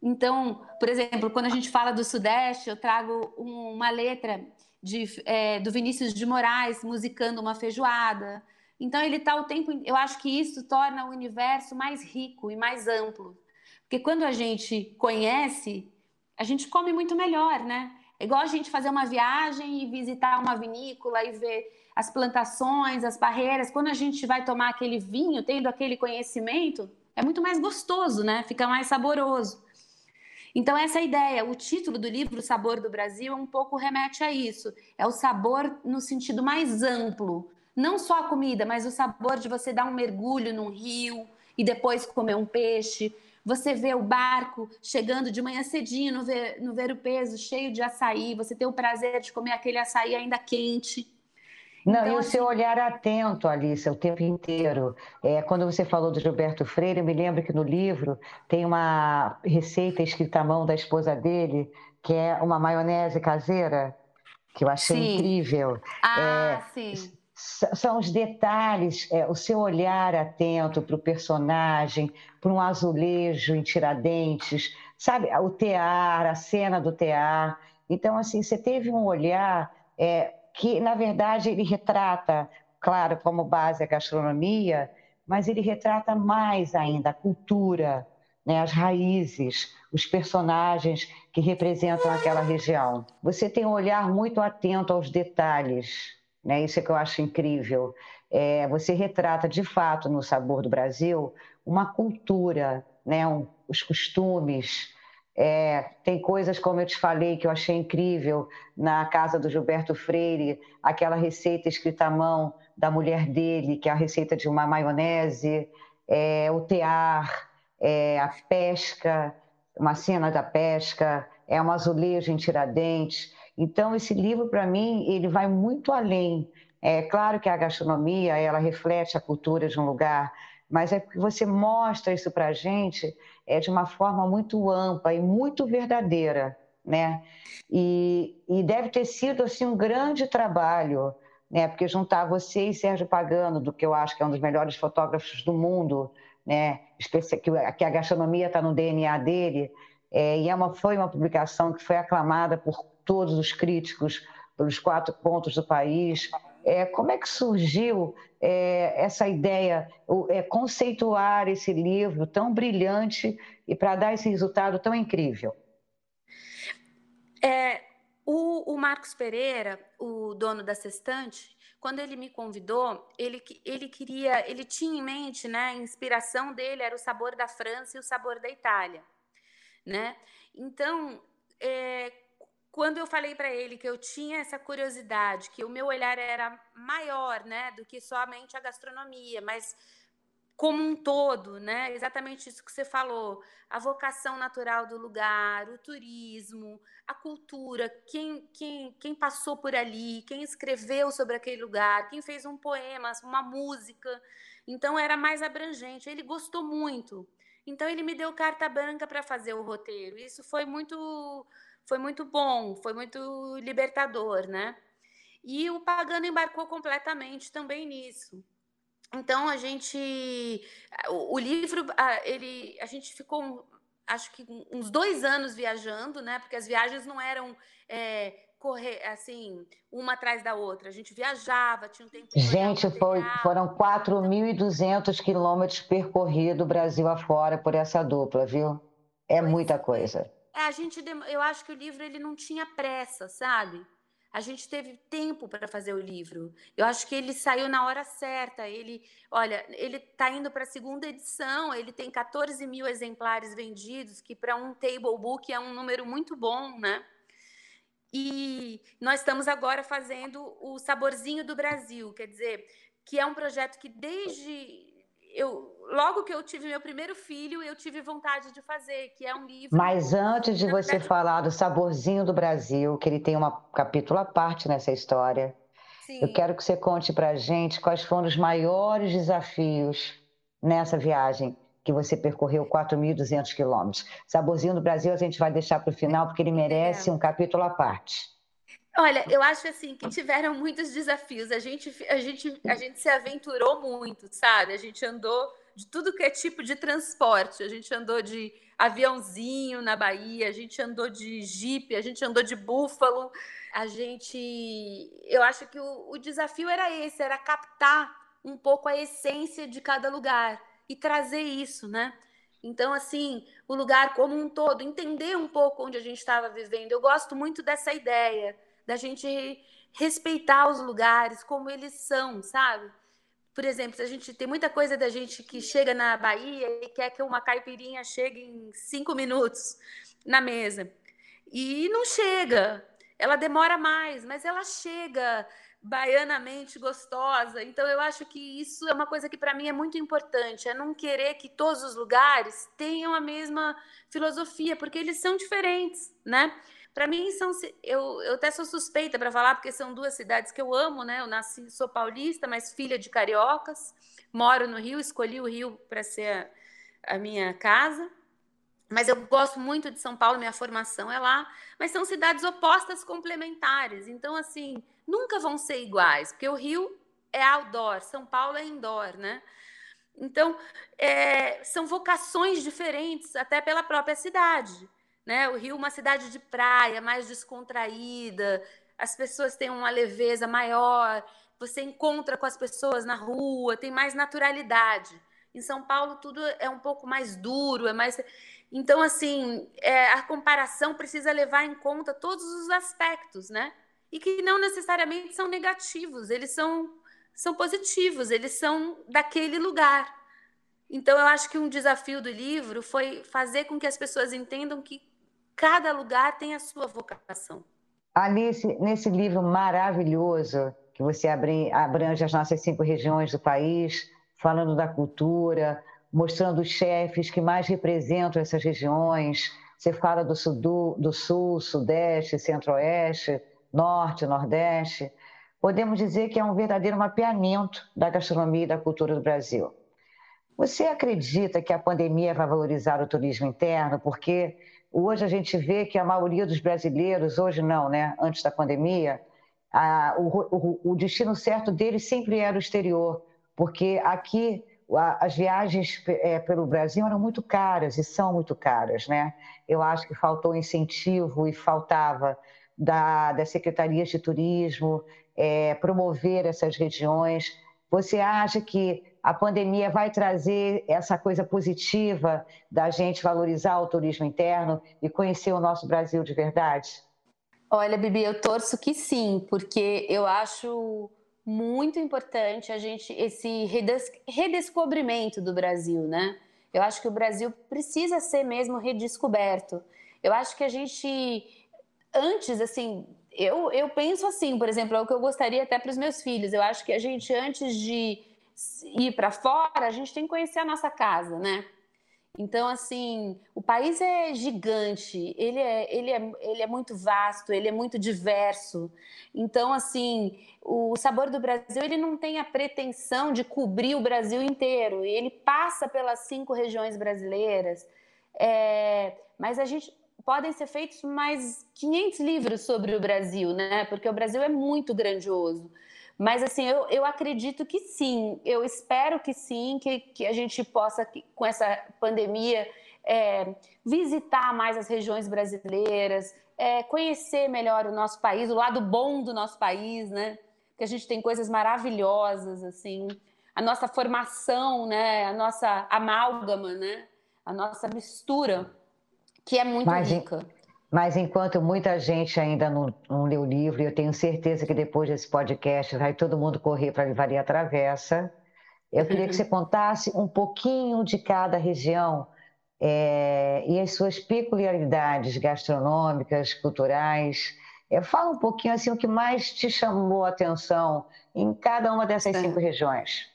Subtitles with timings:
[0.02, 4.46] Então, por exemplo, quando a gente fala do Sudeste, eu trago um, uma letra
[4.84, 8.44] de, é, do Vinícius de Moraes musicando uma feijoada.
[8.80, 9.72] Então ele está o tempo.
[9.84, 13.38] Eu acho que isso torna o universo mais rico e mais amplo,
[13.82, 15.92] porque quando a gente conhece,
[16.38, 17.92] a gente come muito melhor, né?
[18.20, 23.04] É igual a gente fazer uma viagem e visitar uma vinícola e ver as plantações,
[23.04, 23.72] as barreiras.
[23.72, 28.44] Quando a gente vai tomar aquele vinho, tendo aquele conhecimento, é muito mais gostoso, né?
[28.48, 29.64] Fica mais saboroso.
[30.54, 34.32] Então, essa é ideia, o título do livro, Sabor do Brasil, um pouco remete a
[34.32, 34.74] isso.
[34.98, 37.50] É o sabor no sentido mais amplo.
[37.76, 41.64] Não só a comida, mas o sabor de você dar um mergulho num rio e
[41.64, 43.14] depois comer um peixe.
[43.44, 47.72] Você vê o barco chegando de manhã cedinho no ver, no ver o peso, cheio
[47.72, 48.34] de açaí.
[48.34, 51.06] Você tem o prazer de comer aquele açaí ainda quente.
[51.86, 52.32] Não, então, e o assim...
[52.32, 54.96] seu olhar atento, Alice, o tempo inteiro.
[55.24, 59.38] É, quando você falou do Gilberto Freire, eu me lembro que no livro tem uma
[59.46, 63.96] receita escrita à mão da esposa dele, que é uma maionese caseira,
[64.56, 65.16] que eu achei sim.
[65.16, 65.80] incrível.
[66.02, 67.12] Ah, é, sim.
[67.36, 72.12] São os detalhes, é, o seu olhar atento para o personagem,
[72.42, 75.28] para um azulejo em Tiradentes, sabe?
[75.38, 77.60] O tear, a cena do tear.
[77.90, 83.84] Então, assim, você teve um olhar é, que, na verdade, ele retrata, claro, como base
[83.84, 84.90] a gastronomia,
[85.28, 88.08] mas ele retrata mais ainda a cultura,
[88.46, 93.06] né, as raízes, os personagens que representam aquela região.
[93.24, 96.14] Você tem um olhar muito atento aos detalhes,
[96.44, 96.64] né?
[96.64, 97.94] Isso é que eu acho incrível.
[98.30, 101.34] É, você retrata de fato no Sabor do Brasil
[101.66, 103.28] uma cultura, né?
[103.28, 104.94] Um, os costumes,
[105.38, 109.94] é, tem coisas, como eu te falei, que eu achei incrível na casa do Gilberto
[109.94, 114.66] Freire, aquela receita escrita à mão da mulher dele, que é a receita de uma
[114.66, 115.68] maionese,
[116.08, 117.50] é, o tear,
[117.82, 119.36] é, a pesca,
[119.78, 123.34] uma cena da pesca, é um azulejo em Tiradentes.
[123.58, 126.50] Então, esse livro, para mim, ele vai muito além.
[126.82, 130.32] É claro que a gastronomia, ela reflete a cultura de um lugar,
[130.70, 135.14] mas é porque você mostra isso para a gente é, de uma forma muito ampla
[135.14, 137.24] e muito verdadeira, né?
[137.70, 141.14] E, e deve ter sido assim um grande trabalho,
[141.50, 141.68] né?
[141.68, 144.76] Porque juntar você e Sérgio Pagano, do que eu acho que é um dos melhores
[144.76, 146.12] fotógrafos do mundo,
[146.46, 146.82] né?
[147.78, 149.72] Que a gastronomia está no DNA dele,
[150.12, 154.26] é, e é uma, foi uma publicação que foi aclamada por todos os críticos,
[154.58, 156.30] pelos quatro pontos do país.
[156.66, 159.88] É, como é que surgiu é, essa ideia,
[160.30, 165.56] é, conceituar esse livro tão brilhante e para dar esse resultado tão incrível?
[167.42, 167.84] É,
[168.26, 174.50] o, o, Marcos Pereira, o dono da Sextante, quando ele me convidou, ele, ele queria,
[174.50, 178.04] ele tinha em mente, né, a inspiração dele era o sabor da França e o
[178.04, 179.04] sabor da Itália,
[179.86, 180.16] né?
[180.56, 181.22] Então,
[181.60, 182.12] é,
[182.76, 186.62] quando eu falei para ele que eu tinha essa curiosidade, que o meu olhar era
[186.74, 189.74] maior, né, do que somente a gastronomia, mas
[190.58, 191.94] como um todo, né?
[191.94, 198.46] Exatamente isso que você falou, a vocação natural do lugar, o turismo, a cultura, quem,
[198.54, 203.42] quem, quem passou por ali, quem escreveu sobre aquele lugar, quem fez um poema, uma
[203.42, 204.22] música.
[204.68, 206.10] Então era mais abrangente.
[206.10, 207.26] Ele gostou muito.
[207.66, 210.18] Então ele me deu carta branca para fazer o roteiro.
[210.18, 211.46] Isso foi muito
[211.88, 214.76] foi muito bom, foi muito libertador, né?
[215.44, 218.44] E o Pagano embarcou completamente também nisso.
[219.14, 220.62] Então a gente,
[221.10, 221.86] o, o livro,
[222.24, 223.68] ele, a gente ficou,
[224.08, 226.40] acho que uns dois anos viajando, né?
[226.40, 227.56] Porque as viagens não eram
[227.88, 230.90] é, correr assim uma atrás da outra.
[230.90, 232.28] A gente viajava, tinha um tempo.
[232.36, 238.82] Gente, foi, foram 4.200 quilômetros percorridos Brasil afora por essa dupla, viu?
[239.30, 240.30] É muita coisa.
[240.56, 243.86] É, a gente, eu acho que o livro ele não tinha pressa, sabe?
[244.32, 246.54] A gente teve tempo para fazer o livro.
[246.76, 248.68] Eu acho que ele saiu na hora certa.
[248.68, 251.74] Ele, olha, ele está indo para a segunda edição.
[251.74, 256.36] Ele tem 14 mil exemplares vendidos, que para um table book é um número muito
[256.36, 257.06] bom, né?
[258.14, 262.66] E nós estamos agora fazendo o Saborzinho do Brasil, quer dizer,
[263.04, 264.85] que é um projeto que desde
[265.36, 269.36] eu logo que eu tive meu primeiro filho, eu tive vontade de fazer, que é
[269.36, 269.78] um livro.
[269.78, 274.26] Mas antes de você falar do Saborzinho do Brasil, que ele tem um capítulo à
[274.26, 275.56] parte nessa história,
[276.06, 276.22] Sim.
[276.22, 280.14] eu quero que você conte para gente quais foram os maiores desafios
[280.62, 284.08] nessa viagem que você percorreu 4.200 quilômetros.
[284.26, 287.62] Saborzinho do Brasil a gente vai deixar para o final, porque ele merece um capítulo
[287.62, 288.35] à parte.
[288.98, 291.52] Olha, eu acho assim que tiveram muitos desafios.
[291.52, 294.74] A gente, a gente, a gente se aventurou muito, sabe?
[294.74, 297.62] A gente andou de tudo que é tipo de transporte.
[297.62, 302.42] A gente andou de aviãozinho na Bahia, a gente andou de jipe, a gente andou
[302.42, 303.30] de búfalo.
[303.74, 308.96] A gente, eu acho que o, o desafio era esse, era captar um pouco a
[308.96, 312.14] essência de cada lugar e trazer isso, né?
[312.64, 316.94] Então, assim, o lugar como um todo, entender um pouco onde a gente estava vivendo.
[316.94, 319.28] Eu gosto muito dessa ideia da gente
[319.94, 322.92] respeitar os lugares como eles são, sabe?
[323.54, 327.10] Por exemplo, a gente tem muita coisa da gente que chega na Bahia e quer
[327.12, 329.78] que uma caipirinha chegue em cinco minutos
[330.26, 330.92] na mesa.
[331.52, 332.86] E não chega.
[333.18, 335.48] Ela demora mais, mas ela chega
[335.82, 337.64] baianamente gostosa.
[337.64, 340.74] Então eu acho que isso é uma coisa que para mim é muito importante, é
[340.74, 343.74] não querer que todos os lugares tenham a mesma
[344.10, 346.52] filosofia, porque eles são diferentes, né?
[346.96, 347.52] Para mim são
[347.84, 351.20] eu, eu até sou suspeita para falar porque são duas cidades que eu amo, né?
[351.20, 353.94] Eu nasci sou paulista, mas filha de cariocas,
[354.32, 356.50] moro no Rio, escolhi o Rio para ser
[357.06, 358.10] a, a minha casa.
[358.90, 361.46] Mas eu gosto muito de São Paulo, minha formação é lá,
[361.78, 364.08] mas são cidades opostas complementares.
[364.08, 366.98] Então assim, nunca vão ser iguais, porque o Rio
[367.34, 369.44] é outdoor, São Paulo é indoor, né?
[370.18, 370.58] Então,
[370.98, 374.90] é, são vocações diferentes, até pela própria cidade.
[375.26, 375.50] Né?
[375.50, 378.64] O Rio é uma cidade de praia, mais descontraída,
[378.98, 381.26] as pessoas têm uma leveza maior,
[381.60, 385.20] você encontra com as pessoas na rua, tem mais naturalidade.
[385.54, 388.20] Em São Paulo, tudo é um pouco mais duro, é mais.
[388.72, 393.74] Então, assim, é, a comparação precisa levar em conta todos os aspectos, né?
[394.16, 396.90] e que não necessariamente são negativos, eles são,
[397.34, 400.24] são positivos, eles são daquele lugar.
[400.90, 404.82] Então, eu acho que um desafio do livro foi fazer com que as pessoas entendam
[404.82, 405.02] que
[405.56, 407.64] cada lugar tem a sua vocação.
[408.14, 414.88] Alice, nesse livro maravilhoso, que você abrange as nossas cinco regiões do país, falando da
[414.88, 421.60] cultura, mostrando os chefes que mais representam essas regiões, você fala do sul, do sul
[421.60, 423.42] sudeste, centro-oeste,
[423.72, 425.12] norte, nordeste,
[425.60, 429.74] podemos dizer que é um verdadeiro mapeamento da gastronomia e da cultura do Brasil.
[430.58, 434.00] Você acredita que a pandemia vai valorizar o turismo interno?
[434.00, 434.58] Porque
[434.96, 438.16] hoje a gente vê que a maioria dos brasileiros, hoje não, né?
[438.18, 439.20] Antes da pandemia,
[439.72, 443.22] a, o, o, o, destino certo deles sempre era o exterior,
[443.58, 449.06] porque aqui a, as viagens é, pelo Brasil eram muito caras e são muito caras,
[449.10, 449.34] né?
[449.68, 452.38] Eu acho que faltou incentivo e faltava
[452.78, 455.04] da, das secretarias de turismo,
[455.36, 457.52] é, promover essas regiões.
[457.92, 464.24] Você acha que a pandemia vai trazer essa coisa positiva da gente valorizar o turismo
[464.24, 467.02] interno e conhecer o nosso Brasil de verdade?
[467.68, 471.10] Olha, Bibi, eu torço que sim, porque eu acho
[471.44, 476.38] muito importante a gente esse redes, redescobrimento do Brasil, né?
[476.72, 479.82] Eu acho que o Brasil precisa ser mesmo redescoberto.
[480.22, 481.44] Eu acho que a gente
[482.14, 485.90] antes, assim, eu, eu penso assim, por exemplo, é o que eu gostaria até para
[485.90, 486.54] os meus filhos.
[486.54, 488.35] Eu acho que a gente, antes de
[488.98, 491.66] ir para fora, a gente tem que conhecer a nossa casa, né?
[492.38, 497.68] Então, assim, o país é gigante, ele é, ele, é, ele é muito vasto, ele
[497.68, 498.92] é muito diverso.
[499.34, 504.42] Então, assim, o Sabor do Brasil, ele não tem a pretensão de cobrir o Brasil
[504.42, 505.06] inteiro.
[505.06, 507.88] Ele passa pelas cinco regiões brasileiras.
[508.38, 509.94] É, mas a gente,
[510.26, 513.86] podem ser feitos mais 500 livros sobre o Brasil, né?
[513.86, 515.72] Porque o Brasil é muito grandioso.
[516.18, 520.64] Mas, assim, eu, eu acredito que sim, eu espero que sim, que, que a gente
[520.64, 522.68] possa, com essa pandemia,
[523.06, 523.54] é,
[523.86, 529.34] visitar mais as regiões brasileiras, é, conhecer melhor o nosso país, o lado bom do
[529.34, 530.38] nosso país, né?
[530.78, 533.08] Que a gente tem coisas maravilhosas, assim,
[533.54, 535.26] a nossa formação, né?
[535.26, 537.08] A nossa amálgama, né?
[537.46, 538.72] A nossa mistura
[539.46, 540.46] que é muito mas, rica.
[540.92, 545.10] Mas enquanto muita gente ainda não, não leu o livro, eu tenho certeza que depois
[545.10, 548.32] desse podcast vai todo mundo correr para a Livraria Travessa.
[548.92, 552.28] Eu queria que você contasse um pouquinho de cada região
[552.80, 557.58] é, e as suas peculiaridades gastronômicas, culturais,
[557.90, 562.06] É, fala um pouquinho assim o que mais te chamou a atenção em cada uma
[562.06, 563.30] dessas cinco regiões.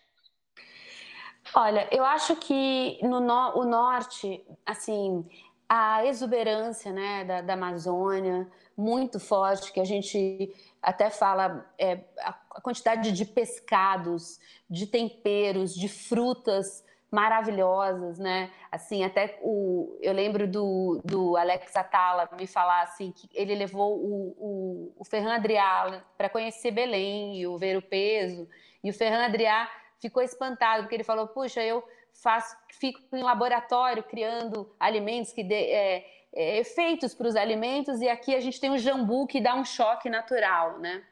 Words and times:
Olha, 1.54 1.88
eu 1.90 2.04
acho 2.04 2.36
que 2.36 2.98
no, 3.02 3.20
no 3.20 3.58
o 3.60 3.64
norte, 3.64 4.44
assim, 4.66 5.24
a 5.72 6.04
exuberância 6.04 6.92
né, 6.92 7.24
da, 7.24 7.40
da, 7.42 7.52
Amazônia 7.52 8.50
muito 8.76 9.20
forte, 9.20 9.72
que 9.72 9.78
a 9.78 9.84
gente 9.84 10.52
até 10.82 11.10
fala 11.10 11.64
é, 11.78 12.00
a 12.18 12.60
quantidade 12.60 13.12
de 13.12 13.24
pescados, 13.24 14.40
de 14.68 14.84
temperos, 14.84 15.72
de 15.72 15.88
frutas 15.88 16.84
maravilhosas, 17.08 18.18
né? 18.18 18.50
Assim, 18.70 19.04
até 19.04 19.38
o, 19.42 19.96
eu 20.00 20.12
lembro 20.12 20.48
do, 20.48 21.00
do 21.04 21.36
Alex 21.36 21.76
Atala 21.76 22.28
me 22.36 22.48
falar 22.48 22.82
assim 22.82 23.12
que 23.12 23.28
ele 23.32 23.54
levou 23.54 23.96
o, 23.96 24.36
o, 24.38 24.92
o 24.98 25.04
Ferran 25.04 25.34
Adrià 25.34 26.02
para 26.18 26.28
conhecer 26.28 26.72
Belém 26.72 27.40
e 27.40 27.58
ver 27.58 27.76
o 27.76 27.82
peso, 27.82 28.48
e 28.82 28.90
o 28.90 28.94
Ferran 28.94 29.24
Adrià 29.24 29.68
ficou 30.00 30.22
espantado 30.22 30.82
porque 30.82 30.96
ele 30.96 31.04
falou: 31.04 31.28
puxa, 31.28 31.62
eu 31.62 31.84
faço, 32.14 32.56
fico 32.78 33.00
em 33.16 33.22
laboratório 33.22 34.02
criando 34.02 34.74
alimentos 34.78 35.32
que 35.32 35.42
dê, 35.42 35.72
é, 35.72 36.06
é, 36.32 36.58
efeitos 36.58 37.14
para 37.14 37.26
os 37.26 37.36
alimentos 37.36 38.00
e 38.00 38.08
aqui 38.08 38.34
a 38.34 38.40
gente 38.40 38.60
tem 38.60 38.70
um 38.70 38.78
jambu 38.78 39.26
que 39.26 39.40
dá 39.40 39.54
um 39.54 39.64
choque 39.64 40.08
natural, 40.08 40.78
né? 40.78 41.02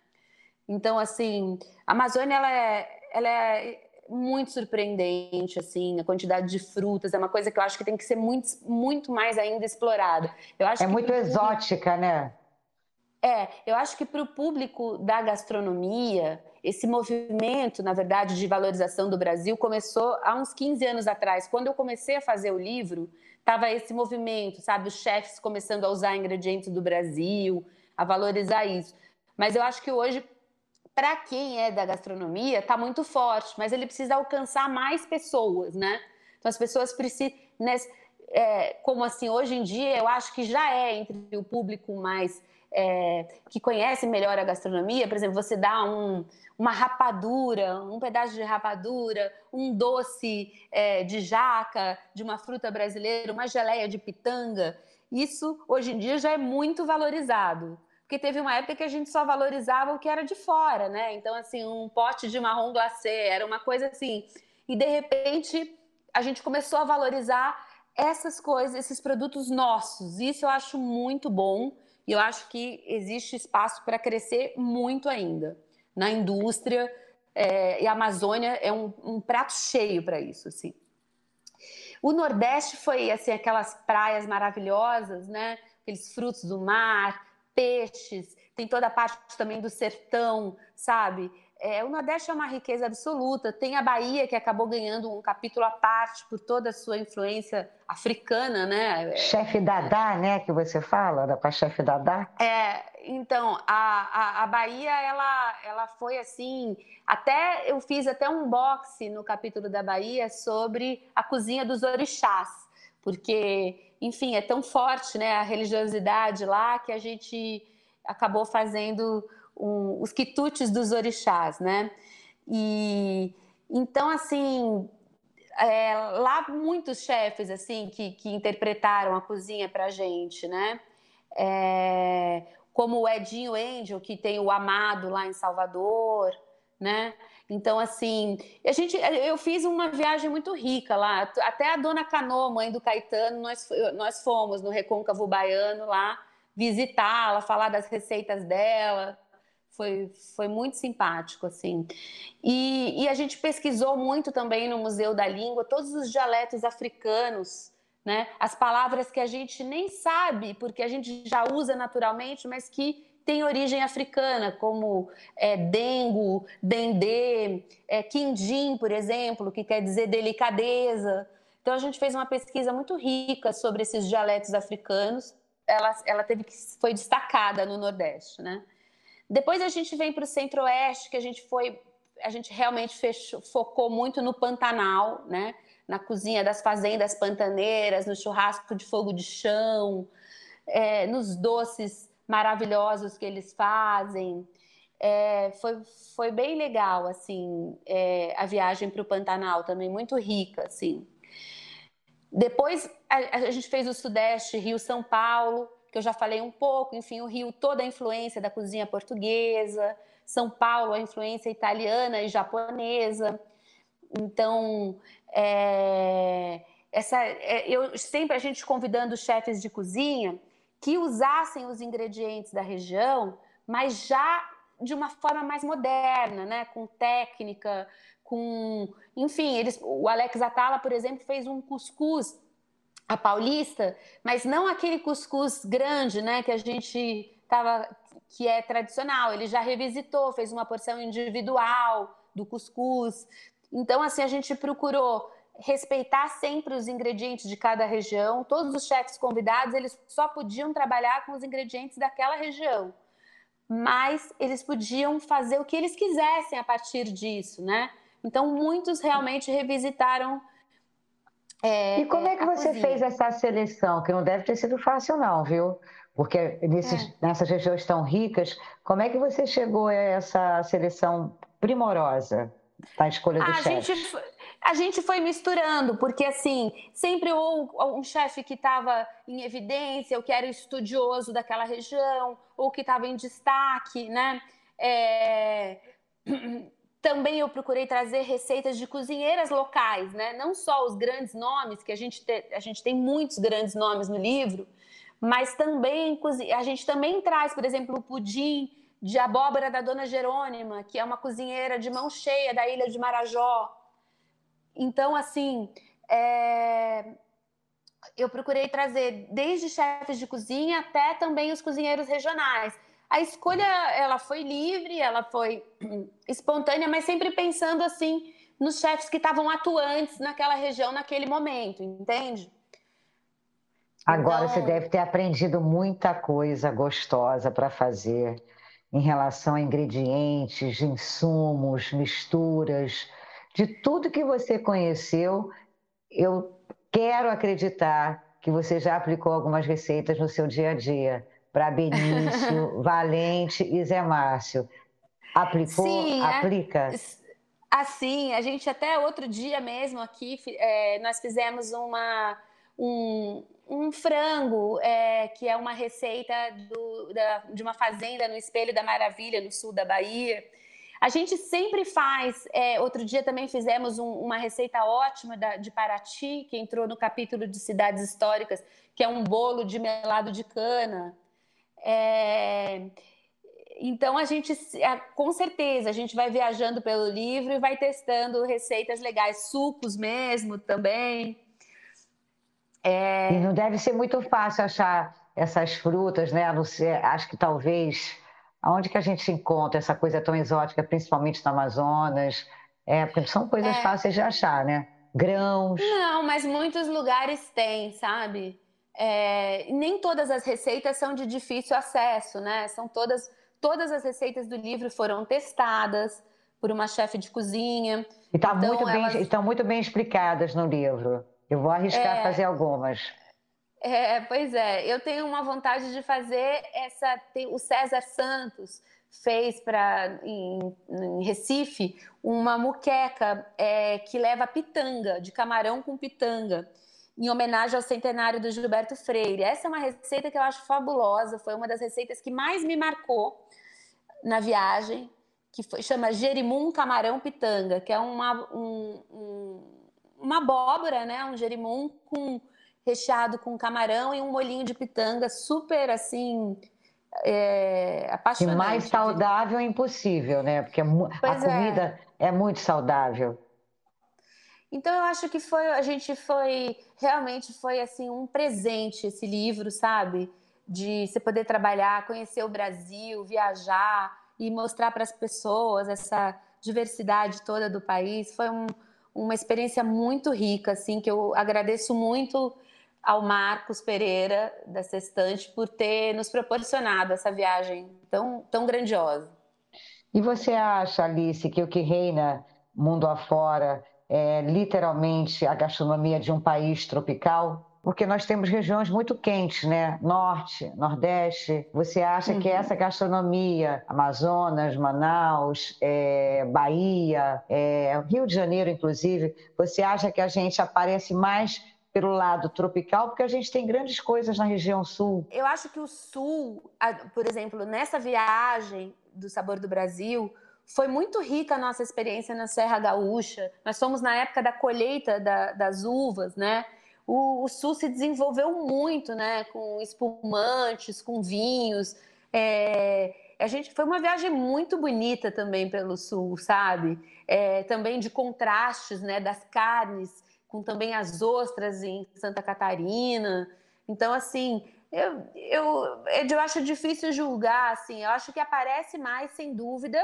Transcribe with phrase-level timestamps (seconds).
[0.68, 7.12] Então, assim, a Amazônia ela é, ela é muito surpreendente, assim, a quantidade de frutas,
[7.12, 10.32] é uma coisa que eu acho que tem que ser muito, muito mais ainda explorada.
[10.58, 12.32] Eu acho é muito exótica, né?
[13.22, 19.08] É, eu acho que para o público da gastronomia, esse movimento, na verdade, de valorização
[19.08, 21.48] do Brasil começou há uns 15 anos atrás.
[21.48, 24.88] Quando eu comecei a fazer o livro, estava esse movimento, sabe?
[24.88, 27.64] Os chefes começando a usar ingredientes do Brasil,
[27.96, 28.94] a valorizar isso.
[29.36, 30.24] Mas eu acho que hoje
[30.98, 36.00] para quem é da gastronomia, está muito forte, mas ele precisa alcançar mais pessoas, né?
[36.40, 37.38] Então as pessoas precisam.
[38.30, 42.42] É, como assim, hoje em dia, eu acho que já é entre o público mais.
[42.70, 46.24] É, que conhece melhor a gastronomia, por exemplo, você dá um,
[46.58, 53.32] uma rapadura, um pedaço de rapadura, um doce é, de jaca, de uma fruta brasileira,
[53.32, 54.78] uma geleia de pitanga.
[55.10, 57.78] Isso hoje em dia já é muito valorizado
[58.08, 61.14] porque teve uma época que a gente só valorizava o que era de fora, né?
[61.14, 64.24] Então, assim, um pote de marrom glacê era uma coisa assim.
[64.66, 65.78] E de repente
[66.14, 67.62] a gente começou a valorizar
[67.94, 70.18] essas coisas, esses produtos nossos.
[70.20, 71.76] Isso eu acho muito bom
[72.08, 75.58] e eu acho que existe espaço para crescer muito ainda
[75.94, 76.90] na indústria.
[77.34, 80.72] É, e a Amazônia é um, um prato cheio para isso, assim.
[82.00, 85.58] O Nordeste foi assim aquelas praias maravilhosas, né?
[85.82, 91.30] Aqueles frutos do mar, peixes, tem toda a parte também do sertão, sabe?
[91.60, 93.52] É, o Nordeste é uma riqueza absoluta.
[93.52, 97.68] Tem a Bahia, que acabou ganhando um capítulo à parte por toda a sua influência
[97.88, 99.16] africana, né?
[99.16, 100.38] Chefe Dadá, né?
[100.40, 102.28] Que você fala, com a chefe Dadá.
[102.38, 103.72] É, então, a,
[104.12, 106.76] a, a, Bahia, ela, ela foi assim.
[107.04, 112.48] Até eu fiz até um boxe no capítulo da Bahia sobre a cozinha dos orixás,
[113.02, 117.66] porque enfim, é tão forte né, a religiosidade lá que a gente
[118.04, 121.90] acabou fazendo um, os quitutes dos orixás, né?
[122.46, 123.34] E
[123.70, 124.88] então, assim,
[125.58, 130.80] é, lá muitos chefes assim que, que interpretaram a cozinha para gente, né?
[131.36, 132.42] É,
[132.72, 136.30] como o Edinho Angel, que tem o Amado lá em Salvador,
[136.80, 137.12] né?
[137.50, 141.22] Então, assim, a gente, eu fiz uma viagem muito rica lá.
[141.38, 146.18] Até a dona Canoa, mãe do Caetano, nós, nós fomos no Recôncavo Baiano lá
[146.54, 149.18] visitá-la, falar das receitas dela.
[149.78, 151.86] Foi, foi muito simpático, assim.
[152.42, 157.70] E, e a gente pesquisou muito também no Museu da Língua todos os dialetos africanos,
[158.04, 158.26] né?
[158.40, 163.06] As palavras que a gente nem sabe, porque a gente já usa naturalmente, mas que
[163.24, 171.30] tem origem africana, como é, dengo, dendê, é, quindim, por exemplo, que quer dizer delicadeza.
[171.62, 175.36] Então a gente fez uma pesquisa muito rica sobre esses dialetos africanos.
[175.68, 178.64] Ela, ela teve que foi destacada no Nordeste, né?
[179.28, 181.80] Depois a gente vem para o Centro-Oeste, que a gente foi,
[182.22, 185.54] a gente realmente fechou, focou muito no Pantanal, né?
[185.86, 190.08] Na cozinha das fazendas pantaneiras, no churrasco de fogo de chão,
[190.66, 194.46] é, nos doces maravilhosos que eles fazem.
[195.00, 195.82] É, foi,
[196.16, 201.06] foi bem legal, assim, é, a viagem para o Pantanal também, muito rica, assim.
[202.30, 206.50] Depois a, a, gente fez o Sudeste, Rio São Paulo, que eu já falei um
[206.50, 212.22] pouco, enfim, o Rio, toda a influência da cozinha portuguesa, São Paulo, a influência italiana
[212.22, 213.40] e japonesa.
[214.16, 215.00] Então,
[215.32, 220.40] é, essa, é, eu sempre a gente convidando chefes de cozinha
[220.80, 224.48] que usassem os ingredientes da região, mas já
[224.80, 226.64] de uma forma mais moderna, né?
[226.66, 227.88] com técnica,
[228.22, 228.88] com.
[229.16, 232.38] Enfim, eles, o Alex Atala, por exemplo, fez um cuscuz
[233.08, 237.88] a paulista, mas não aquele cuscuz grande, né, que a gente tava
[238.28, 239.32] que é tradicional.
[239.32, 243.26] Ele já revisitou, fez uma porção individual do cuscuz.
[243.72, 248.44] Então, assim, a gente procurou respeitar sempre os ingredientes de cada região.
[248.44, 252.92] Todos os chefes convidados, eles só podiam trabalhar com os ingredientes daquela região.
[253.68, 257.90] mas eles podiam fazer o que eles quisessem a partir disso, né?
[258.24, 260.40] Então, muitos realmente revisitaram.
[261.62, 262.86] É, e como é que você cozinha.
[262.86, 264.02] fez essa seleção?
[264.02, 265.78] Que não deve ter sido fácil, não, viu?
[266.14, 267.26] Porque nesses, é.
[267.26, 272.52] nessas regiões tão ricas, como é que você chegou a essa seleção primorosa
[272.96, 273.82] da escolha do chefe?
[273.82, 274.16] Gente,
[274.60, 280.22] a gente foi misturando, porque assim, sempre ou um chefe que estava em evidência, ou
[280.22, 284.40] que era estudioso daquela região, ou que estava em destaque, né?
[284.80, 285.78] É...
[287.00, 290.32] Também eu procurei trazer receitas de cozinheiras locais, né?
[290.32, 292.46] Não só os grandes nomes, que a gente, te...
[292.52, 294.66] a gente tem muitos grandes nomes no livro,
[295.20, 296.20] mas também
[296.56, 301.04] a gente também traz, por exemplo, o pudim de abóbora da Dona Jerônima, que é
[301.04, 303.72] uma cozinheira de mão cheia da ilha de Marajó.
[304.74, 305.72] Então, assim,
[306.10, 307.14] é...
[308.16, 312.78] eu procurei trazer desde chefes de cozinha até também os cozinheiros regionais.
[313.10, 315.64] A escolha, ela foi livre, ela foi
[316.28, 322.50] espontânea, mas sempre pensando assim nos chefes que estavam atuantes naquela região naquele momento, entende?
[324.04, 324.54] Agora então...
[324.54, 328.42] você deve ter aprendido muita coisa gostosa para fazer
[328.92, 333.08] em relação a ingredientes, insumos, misturas,
[333.54, 335.50] de tudo que você conheceu.
[336.10, 336.58] Eu
[336.90, 342.80] quero acreditar que você já aplicou algumas receitas no seu dia a dia para Benício,
[342.82, 344.68] Valente e Zé Márcio.
[345.34, 345.84] Aplicou?
[345.84, 346.24] Sim, é.
[346.24, 346.90] aplica?
[347.70, 352.38] Assim, a gente até outro dia mesmo aqui, é, nós fizemos uma,
[352.78, 356.34] um, um frango, é, que é uma receita
[356.68, 360.42] do, da, de uma fazenda no Espelho da Maravilha, no sul da Bahia.
[361.00, 362.48] A gente sempre faz.
[362.52, 366.96] É, outro dia também fizemos um, uma receita ótima da, de Paraty, que entrou no
[366.96, 371.16] capítulo de cidades históricas, que é um bolo de melado de cana.
[371.84, 372.90] É,
[373.80, 374.52] então a gente,
[375.14, 380.58] com certeza, a gente vai viajando pelo livro e vai testando receitas legais, sucos mesmo
[380.58, 381.38] também.
[382.82, 383.32] É...
[383.32, 386.44] E não deve ser muito fácil achar essas frutas, né?
[387.02, 388.16] Acho que talvez
[388.62, 392.46] aonde que a gente encontra essa coisa tão exótica, principalmente no Amazonas,
[392.86, 393.82] é, porque são coisas é...
[393.82, 394.88] fáceis de achar, né?
[395.14, 395.80] Grãos.
[395.80, 398.60] Não, mas muitos lugares têm, sabe?
[398.98, 399.66] É...
[399.70, 402.66] nem todas as receitas são de difícil acesso, né?
[402.68, 403.30] São todas,
[403.60, 406.22] todas as receitas do livro foram testadas
[406.60, 408.04] por uma chefe de cozinha.
[408.32, 409.14] E tá então, muito bem, elas...
[409.14, 411.24] estão muito bem explicadas no livro.
[411.48, 413.00] Eu vou arriscar é, fazer algumas.
[413.80, 417.18] É, pois é, eu tenho uma vontade de fazer essa.
[417.32, 418.82] Tem, o César Santos
[419.22, 426.68] fez para em, em, Recife uma muqueca é, que leva pitanga, de camarão com pitanga,
[427.18, 429.42] em homenagem ao centenário do Gilberto Freire.
[429.42, 432.76] Essa é uma receita que eu acho fabulosa, foi uma das receitas que mais me
[432.76, 433.44] marcou
[434.22, 435.10] na viagem,
[435.50, 439.78] que foi, chama Jerimum Camarão Pitanga, que é uma, um, um
[440.20, 441.24] uma abóbora, né?
[441.24, 442.40] Um gerimum com
[442.84, 446.56] recheado com camarão e um molinho de pitanga, super assim
[447.22, 448.54] é, apaixonante.
[448.54, 450.62] E mais saudável é impossível, né?
[450.62, 450.82] Porque
[451.20, 451.56] pois a é.
[451.56, 452.28] comida é.
[452.28, 453.38] é muito saudável.
[454.70, 459.70] Então eu acho que foi a gente foi realmente foi assim um presente esse livro,
[459.70, 460.30] sabe?
[460.66, 467.42] De você poder trabalhar, conhecer o Brasil, viajar e mostrar para as pessoas essa diversidade
[467.42, 468.34] toda do país.
[468.34, 468.66] Foi um,
[469.14, 472.54] uma experiência muito rica, assim, que eu agradeço muito
[473.02, 479.30] ao Marcos Pereira, da Sextante, por ter nos proporcionado essa viagem tão, tão grandiosa.
[480.12, 486.32] E você acha, Alice, que o que reina mundo afora é literalmente a gastronomia de
[486.32, 487.68] um país tropical?
[487.88, 489.98] porque nós temos regiões muito quentes, né?
[490.02, 491.66] Norte, Nordeste.
[491.72, 492.40] Você acha uhum.
[492.40, 500.20] que essa gastronomia, Amazonas, Manaus, é, Bahia, é, Rio de Janeiro, inclusive, você acha que
[500.20, 504.84] a gente aparece mais pelo lado tropical, porque a gente tem grandes coisas na região
[504.84, 505.26] sul.
[505.30, 506.70] Eu acho que o sul,
[507.14, 510.30] por exemplo, nessa viagem do Sabor do Brasil,
[510.68, 513.50] foi muito rica a nossa experiência na Serra Gaúcha.
[513.64, 516.64] Nós fomos na época da colheita da, das uvas, né?
[517.08, 519.44] o, o Sul se desenvolveu muito, né?
[519.44, 521.96] Com espumantes, com vinhos.
[522.30, 526.98] É, a gente foi uma viagem muito bonita também pelo Sul, sabe?
[527.26, 529.20] É, também de contrastes, né?
[529.20, 533.48] Das carnes, com também as ostras em Santa Catarina.
[533.88, 534.62] Então, assim,
[534.92, 538.04] eu, eu, eu acho difícil julgar, assim.
[538.04, 539.98] Eu acho que aparece mais, sem dúvida,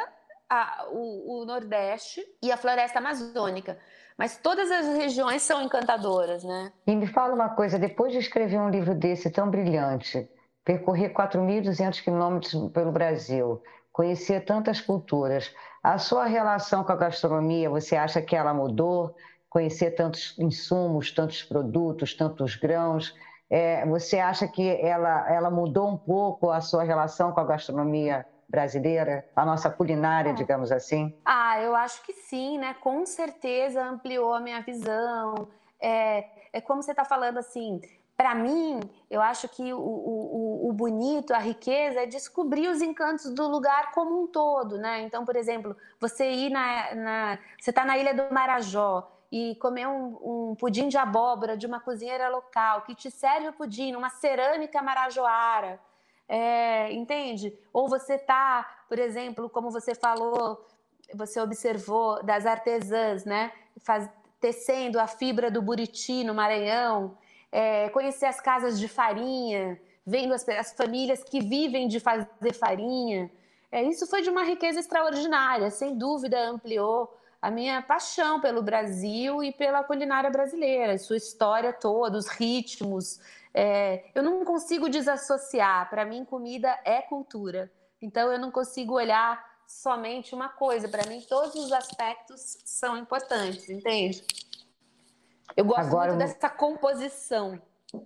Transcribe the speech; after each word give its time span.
a, 0.49 0.87
o, 0.91 1.43
o 1.43 1.45
Nordeste 1.45 2.23
e 2.43 2.53
a 2.53 2.57
floresta 2.57 2.99
amazônica. 2.99 3.79
Mas 4.17 4.37
todas 4.37 4.71
as 4.71 4.87
regiões 4.97 5.43
são 5.43 5.63
encantadoras, 5.63 6.45
né? 6.45 6.73
E 6.87 6.95
me 6.95 7.07
fala 7.07 7.35
uma 7.35 7.49
coisa, 7.49 7.79
depois 7.79 8.13
de 8.13 8.19
escrever 8.19 8.59
um 8.59 8.71
livro 8.71 8.95
desse 8.95 9.29
tão 9.31 9.51
brilhante, 9.51 10.29
percorrer 10.65 11.13
4.200 11.13 12.03
quilômetros 12.03 12.71
pelo 12.73 12.93
Brasil, 12.93 13.61
conhecer 13.93 14.45
tantas 14.45 14.81
culturas. 14.81 15.53
A 15.83 15.99
sua 15.99 16.27
relação 16.27 16.85
com 16.85 16.93
a 16.93 16.97
gastronomia, 16.97 17.69
você 17.69 17.97
acha 17.97 18.23
que 18.23 18.37
ela 18.37 18.55
mudou? 18.55 19.15
Conhecer 19.51 19.93
tantos 19.93 20.37
insumos, 20.39 21.11
tantos 21.11 21.43
produtos, 21.43 22.15
tantos 22.15 22.55
grãos. 22.57 23.15
É, 23.51 23.85
você 23.87 24.19
acha 24.19 24.47
que 24.49 24.69
ela, 24.81 25.31
ela 25.31 25.51
mudou 25.51 25.89
um 25.89 25.97
pouco 25.97 26.51
a 26.51 26.61
sua 26.61 26.85
relação 26.85 27.33
com 27.33 27.41
a 27.41 27.45
gastronomia 27.45 28.25
brasileira, 28.49 29.27
a 29.35 29.45
nossa 29.45 29.71
culinária, 29.71 30.31
é. 30.31 30.33
digamos 30.35 30.71
assim? 30.71 31.15
Ah, 31.25 31.61
eu 31.61 31.75
acho 31.75 32.03
que 32.03 32.13
sim, 32.13 32.59
né? 32.59 32.75
Com 32.75 33.05
certeza 33.07 33.85
ampliou 33.85 34.35
a 34.35 34.41
minha 34.41 34.61
visão. 34.61 35.49
É, 35.81 36.25
é 36.53 36.61
como 36.61 36.83
você 36.83 36.93
está 36.93 37.05
falando 37.05 37.39
assim, 37.39 37.81
para 38.17 38.35
mim, 38.35 38.81
eu 39.11 39.21
acho 39.21 39.49
que 39.49 39.73
o, 39.73 39.79
o, 39.79 40.69
o, 40.69 40.73
bonito, 40.73 41.35
a 41.35 41.39
riqueza 41.39 42.01
é 42.01 42.07
descobrir 42.07 42.69
os 42.69 42.81
encantos 42.81 43.31
do 43.31 43.49
lugar 43.49 43.91
como 43.91 44.23
um 44.23 44.27
todo, 44.27 44.79
né? 44.79 45.03
Então, 45.03 45.25
por 45.25 45.35
exemplo, 45.35 45.77
você 46.01 46.31
ir 46.31 46.51
na, 46.51 46.95
na 46.95 47.39
você 47.59 47.71
está 47.71 47.85
na 47.85 47.99
ilha 47.99 48.15
do 48.15 48.33
Marajó 48.33 49.11
e 49.33 49.57
comer 49.57 49.89
um, 49.89 50.51
um, 50.51 50.55
pudim 50.55 50.89
de 50.89 50.97
abóbora 50.97 51.57
de 51.57 51.67
uma 51.67 51.81
cozinheira 51.81 52.29
local 52.29 52.83
que 52.83 52.95
te 52.95 53.11
serve 53.11 53.49
o 53.49 53.53
pudim, 53.53 53.97
uma 53.97 54.09
cerâmica 54.09 54.81
marajoara, 54.81 55.81
é, 56.29 56.93
entende? 56.93 57.57
Ou 57.73 57.89
você 57.89 58.19
tá, 58.19 58.85
por 58.89 58.99
exemplo, 58.99 59.49
como 59.51 59.71
você 59.71 59.95
falou, 59.95 60.67
você 61.15 61.41
observou 61.41 62.23
das 62.23 62.47
artesãs, 62.47 63.25
né? 63.25 63.53
Faz, 63.81 64.09
tecendo 64.41 65.01
a 65.01 65.07
fibra 65.07 65.51
do 65.51 65.63
buriti 65.63 66.25
no 66.25 66.35
Maranhão 66.35 67.17
é, 67.55 67.89
conhecer 67.91 68.27
as 68.27 68.41
casas 68.41 68.81
de 68.81 68.89
farinha, 68.89 69.81
vendo 70.05 70.35
as, 70.35 70.47
as 70.49 70.73
famílias 70.73 71.23
que 71.23 71.41
vivem 71.41 71.87
de 71.87 72.01
fazer 72.01 72.53
farinha. 72.53 73.31
É, 73.71 73.81
isso 73.85 74.09
foi 74.09 74.23
de 74.23 74.29
uma 74.29 74.43
riqueza 74.43 74.81
extraordinária, 74.81 75.71
sem 75.71 75.97
dúvida 75.97 76.37
ampliou 76.49 77.17
a 77.41 77.53
minha 77.53 77.81
paixão 77.81 78.41
pelo 78.41 78.61
Brasil 78.61 79.41
e 79.41 79.53
pela 79.53 79.85
culinária 79.85 80.31
brasileira, 80.31 80.99
sua 80.99 81.17
história 81.17 81.73
toda, 81.73 82.19
os 82.19 82.27
ritmos. 82.27 83.21
É, 83.55 84.05
eu 84.15 84.23
não 84.23 84.45
consigo 84.45 84.89
desassociar, 84.89 85.89
para 85.89 86.05
mim, 86.05 86.25
comida 86.25 86.77
é 86.85 87.01
cultura. 87.01 87.71
Então, 88.03 88.33
eu 88.33 88.39
não 88.39 88.51
consigo 88.51 88.95
olhar 88.95 89.43
somente 89.67 90.35
uma 90.35 90.49
coisa. 90.49 90.89
Para 90.89 91.07
mim, 91.07 91.21
todos 91.29 91.55
os 91.55 91.73
aspectos 91.73 92.59
são 92.65 92.99
importantes, 92.99 93.71
entende? 93.71 94.25
Eu 95.57 95.65
gosto 95.65 95.87
Agora, 95.87 96.15
muito 96.15 96.19
dessa 96.19 96.51
composição. 96.51 97.61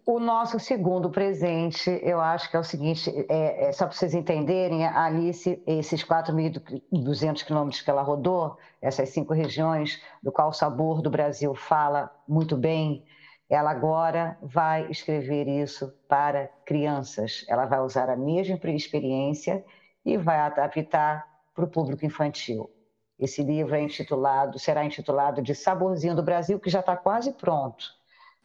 O 0.05 0.21
nosso 0.21 0.61
segundo 0.61 1.09
presente, 1.09 1.89
eu 2.03 2.21
acho 2.21 2.51
que 2.51 2.57
é 2.57 2.61
o 2.61 2.65
seguinte, 2.65 3.11
é, 3.27 3.69
é 3.69 3.73
só 3.73 3.87
para 3.87 3.97
vocês 3.97 4.13
entenderem, 4.13 4.85
a 4.85 5.05
Alice, 5.05 5.63
esses 5.67 6.05
4.200 6.05 7.43
quilômetros 7.43 7.81
que 7.81 7.89
ela 7.89 8.03
rodou, 8.03 8.59
essas 8.83 9.09
cinco 9.09 9.33
regiões, 9.33 9.99
do 10.23 10.31
qual 10.31 10.51
o 10.51 10.53
sabor 10.53 11.01
do 11.01 11.09
Brasil 11.09 11.55
fala 11.55 12.15
muito 12.29 12.55
bem, 12.55 13.03
ela 13.49 13.71
agora 13.71 14.37
vai 14.43 14.91
escrever 14.91 15.49
isso 15.49 15.93
para 16.07 16.51
crianças. 16.67 17.47
Ela 17.49 17.65
vai 17.65 17.81
usar 17.81 18.11
a 18.11 18.17
mesma 18.17 18.59
experiência 18.65 19.65
e 20.05 20.19
vai 20.19 20.39
adaptar 20.39 21.27
para 21.55 21.65
o 21.65 21.69
público 21.69 22.05
infantil. 22.05 22.71
Esse 23.19 23.43
livro 23.43 23.75
é 23.75 23.83
intitulado, 23.83 24.59
será 24.59 24.85
intitulado 24.85 25.43
de 25.43 25.55
Saborzinho 25.55 26.15
do 26.15 26.23
Brasil, 26.23 26.61
que 26.61 26.71
já 26.71 26.81
está 26.81 26.97
quase 26.97 27.33
pronto. 27.33 27.85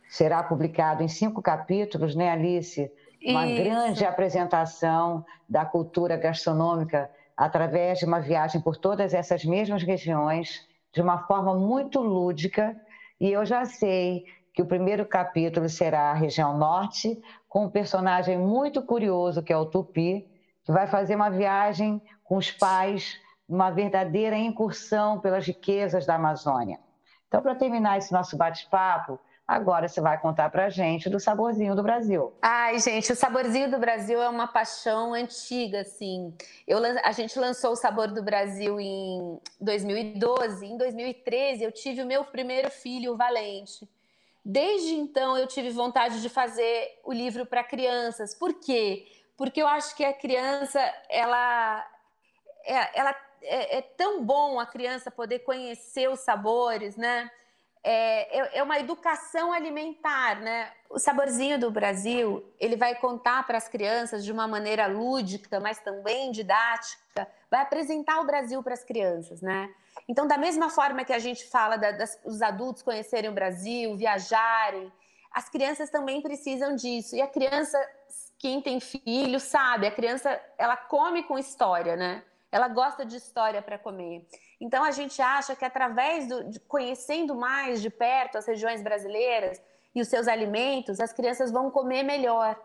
Será 0.09 0.41
publicado 0.41 1.03
em 1.03 1.07
cinco 1.07 1.41
capítulos, 1.41 2.15
né, 2.15 2.31
Alice? 2.31 2.91
Uma 3.25 3.45
Isso. 3.45 3.63
grande 3.63 4.05
apresentação 4.05 5.23
da 5.47 5.65
cultura 5.65 6.17
gastronômica 6.17 7.09
através 7.35 7.99
de 7.99 8.05
uma 8.05 8.19
viagem 8.19 8.61
por 8.61 8.77
todas 8.77 9.13
essas 9.13 9.45
mesmas 9.45 9.83
regiões, 9.83 10.67
de 10.93 11.01
uma 11.01 11.19
forma 11.27 11.55
muito 11.55 11.99
lúdica. 11.99 12.75
E 13.19 13.31
eu 13.31 13.45
já 13.45 13.65
sei 13.65 14.25
que 14.53 14.61
o 14.61 14.65
primeiro 14.65 15.05
capítulo 15.05 15.67
será 15.67 16.11
a 16.11 16.13
região 16.13 16.57
norte, 16.57 17.21
com 17.49 17.65
um 17.65 17.69
personagem 17.69 18.37
muito 18.37 18.81
curioso, 18.83 19.41
que 19.41 19.51
é 19.51 19.57
o 19.57 19.65
Tupi, 19.65 20.27
que 20.63 20.71
vai 20.71 20.87
fazer 20.87 21.15
uma 21.15 21.29
viagem 21.29 22.01
com 22.23 22.37
os 22.37 22.51
pais 22.51 23.19
uma 23.47 23.69
verdadeira 23.69 24.37
incursão 24.37 25.19
pelas 25.19 25.45
riquezas 25.45 26.05
da 26.05 26.15
Amazônia. 26.15 26.79
Então, 27.27 27.41
para 27.41 27.55
terminar 27.55 27.97
esse 27.97 28.11
nosso 28.11 28.37
bate-papo, 28.37 29.19
agora 29.47 29.87
você 29.87 29.99
vai 29.99 30.19
contar 30.19 30.49
para 30.49 30.65
a 30.65 30.69
gente 30.69 31.09
do 31.09 31.19
Saborzinho 31.19 31.75
do 31.75 31.83
Brasil. 31.83 32.33
Ai, 32.41 32.79
gente, 32.79 33.11
o 33.11 33.15
Saborzinho 33.15 33.69
do 33.69 33.79
Brasil 33.79 34.21
é 34.21 34.29
uma 34.29 34.47
paixão 34.47 35.13
antiga, 35.13 35.81
assim. 35.81 36.33
Eu, 36.67 36.79
a 37.03 37.11
gente 37.11 37.37
lançou 37.37 37.71
o 37.71 37.75
Sabor 37.75 38.07
do 38.07 38.23
Brasil 38.23 38.79
em 38.79 39.39
2012. 39.59 40.65
Em 40.65 40.77
2013, 40.77 41.63
eu 41.63 41.71
tive 41.71 42.01
o 42.01 42.07
meu 42.07 42.23
primeiro 42.23 42.71
filho, 42.71 43.13
o 43.13 43.17
Valente. 43.17 43.87
Desde 44.45 44.93
então, 44.95 45.37
eu 45.37 45.47
tive 45.47 45.69
vontade 45.69 46.21
de 46.21 46.27
fazer 46.27 46.99
o 47.03 47.13
livro 47.13 47.45
para 47.45 47.63
crianças. 47.63 48.35
Por 48.35 48.53
quê? 48.55 49.07
Porque 49.37 49.61
eu 49.61 49.67
acho 49.67 49.95
que 49.95 50.03
a 50.03 50.13
criança, 50.13 50.79
ela, 51.09 51.85
é, 52.65 52.99
ela 52.99 53.15
é, 53.41 53.77
é, 53.77 53.81
tão 53.81 54.23
bom 54.23 54.59
a 54.59 54.65
criança 54.65 55.09
poder 55.09 55.39
conhecer 55.39 56.09
os 56.09 56.19
sabores, 56.19 56.97
né? 56.97 57.31
É, 57.83 58.39
é, 58.39 58.57
é 58.59 58.63
uma 58.63 58.79
educação 58.79 59.51
alimentar, 59.51 60.39
né? 60.39 60.71
O 60.89 60.97
saborzinho 60.97 61.59
do 61.59 61.69
Brasil, 61.69 62.43
ele 62.57 62.77
vai 62.77 62.95
contar 62.95 63.45
para 63.45 63.57
as 63.57 63.67
crianças 63.67 64.23
de 64.23 64.31
uma 64.31 64.47
maneira 64.47 64.87
lúdica, 64.87 65.59
mas 65.59 65.79
também 65.79 66.31
didática, 66.31 67.27
vai 67.51 67.61
apresentar 67.61 68.21
o 68.21 68.25
Brasil 68.25 68.63
para 68.63 68.73
as 68.73 68.83
crianças, 68.83 69.41
né? 69.41 69.69
Então, 70.07 70.25
da 70.25 70.37
mesma 70.37 70.69
forma 70.69 71.03
que 71.03 71.11
a 71.11 71.19
gente 71.19 71.45
fala 71.45 71.75
da, 71.75 71.91
das, 71.91 72.17
dos 72.23 72.41
adultos 72.41 72.81
conhecerem 72.81 73.29
o 73.29 73.33
Brasil, 73.33 73.97
viajarem, 73.97 74.91
as 75.31 75.49
crianças 75.49 75.89
também 75.89 76.21
precisam 76.21 76.75
disso. 76.75 77.15
E 77.15 77.21
a 77.21 77.27
criança, 77.27 77.77
quem 78.39 78.61
tem 78.61 78.79
filho, 78.79 79.39
sabe, 79.39 79.87
a 79.87 79.91
criança, 79.91 80.39
ela 80.57 80.77
come 80.77 81.23
com 81.23 81.37
história, 81.37 81.97
né? 81.97 82.23
ela 82.53 82.67
gosta 82.67 83.03
de 83.03 83.17
história 83.17 83.63
para 83.63 83.79
comer. 83.79 84.27
Então 84.63 84.81
a 84.81 84.91
gente 84.91 85.21
acha 85.21 85.57
que 85.57 85.65
através 85.65 86.25
do, 86.25 86.45
de 86.45 86.57
conhecendo 86.61 87.35
mais 87.35 87.81
de 87.81 87.89
perto 87.89 88.37
as 88.37 88.45
regiões 88.45 88.81
brasileiras 88.81 89.61
e 89.93 89.99
os 90.01 90.07
seus 90.07 90.25
alimentos, 90.25 91.01
as 91.01 91.11
crianças 91.11 91.51
vão 91.51 91.69
comer 91.69 92.01
melhor. 92.01 92.57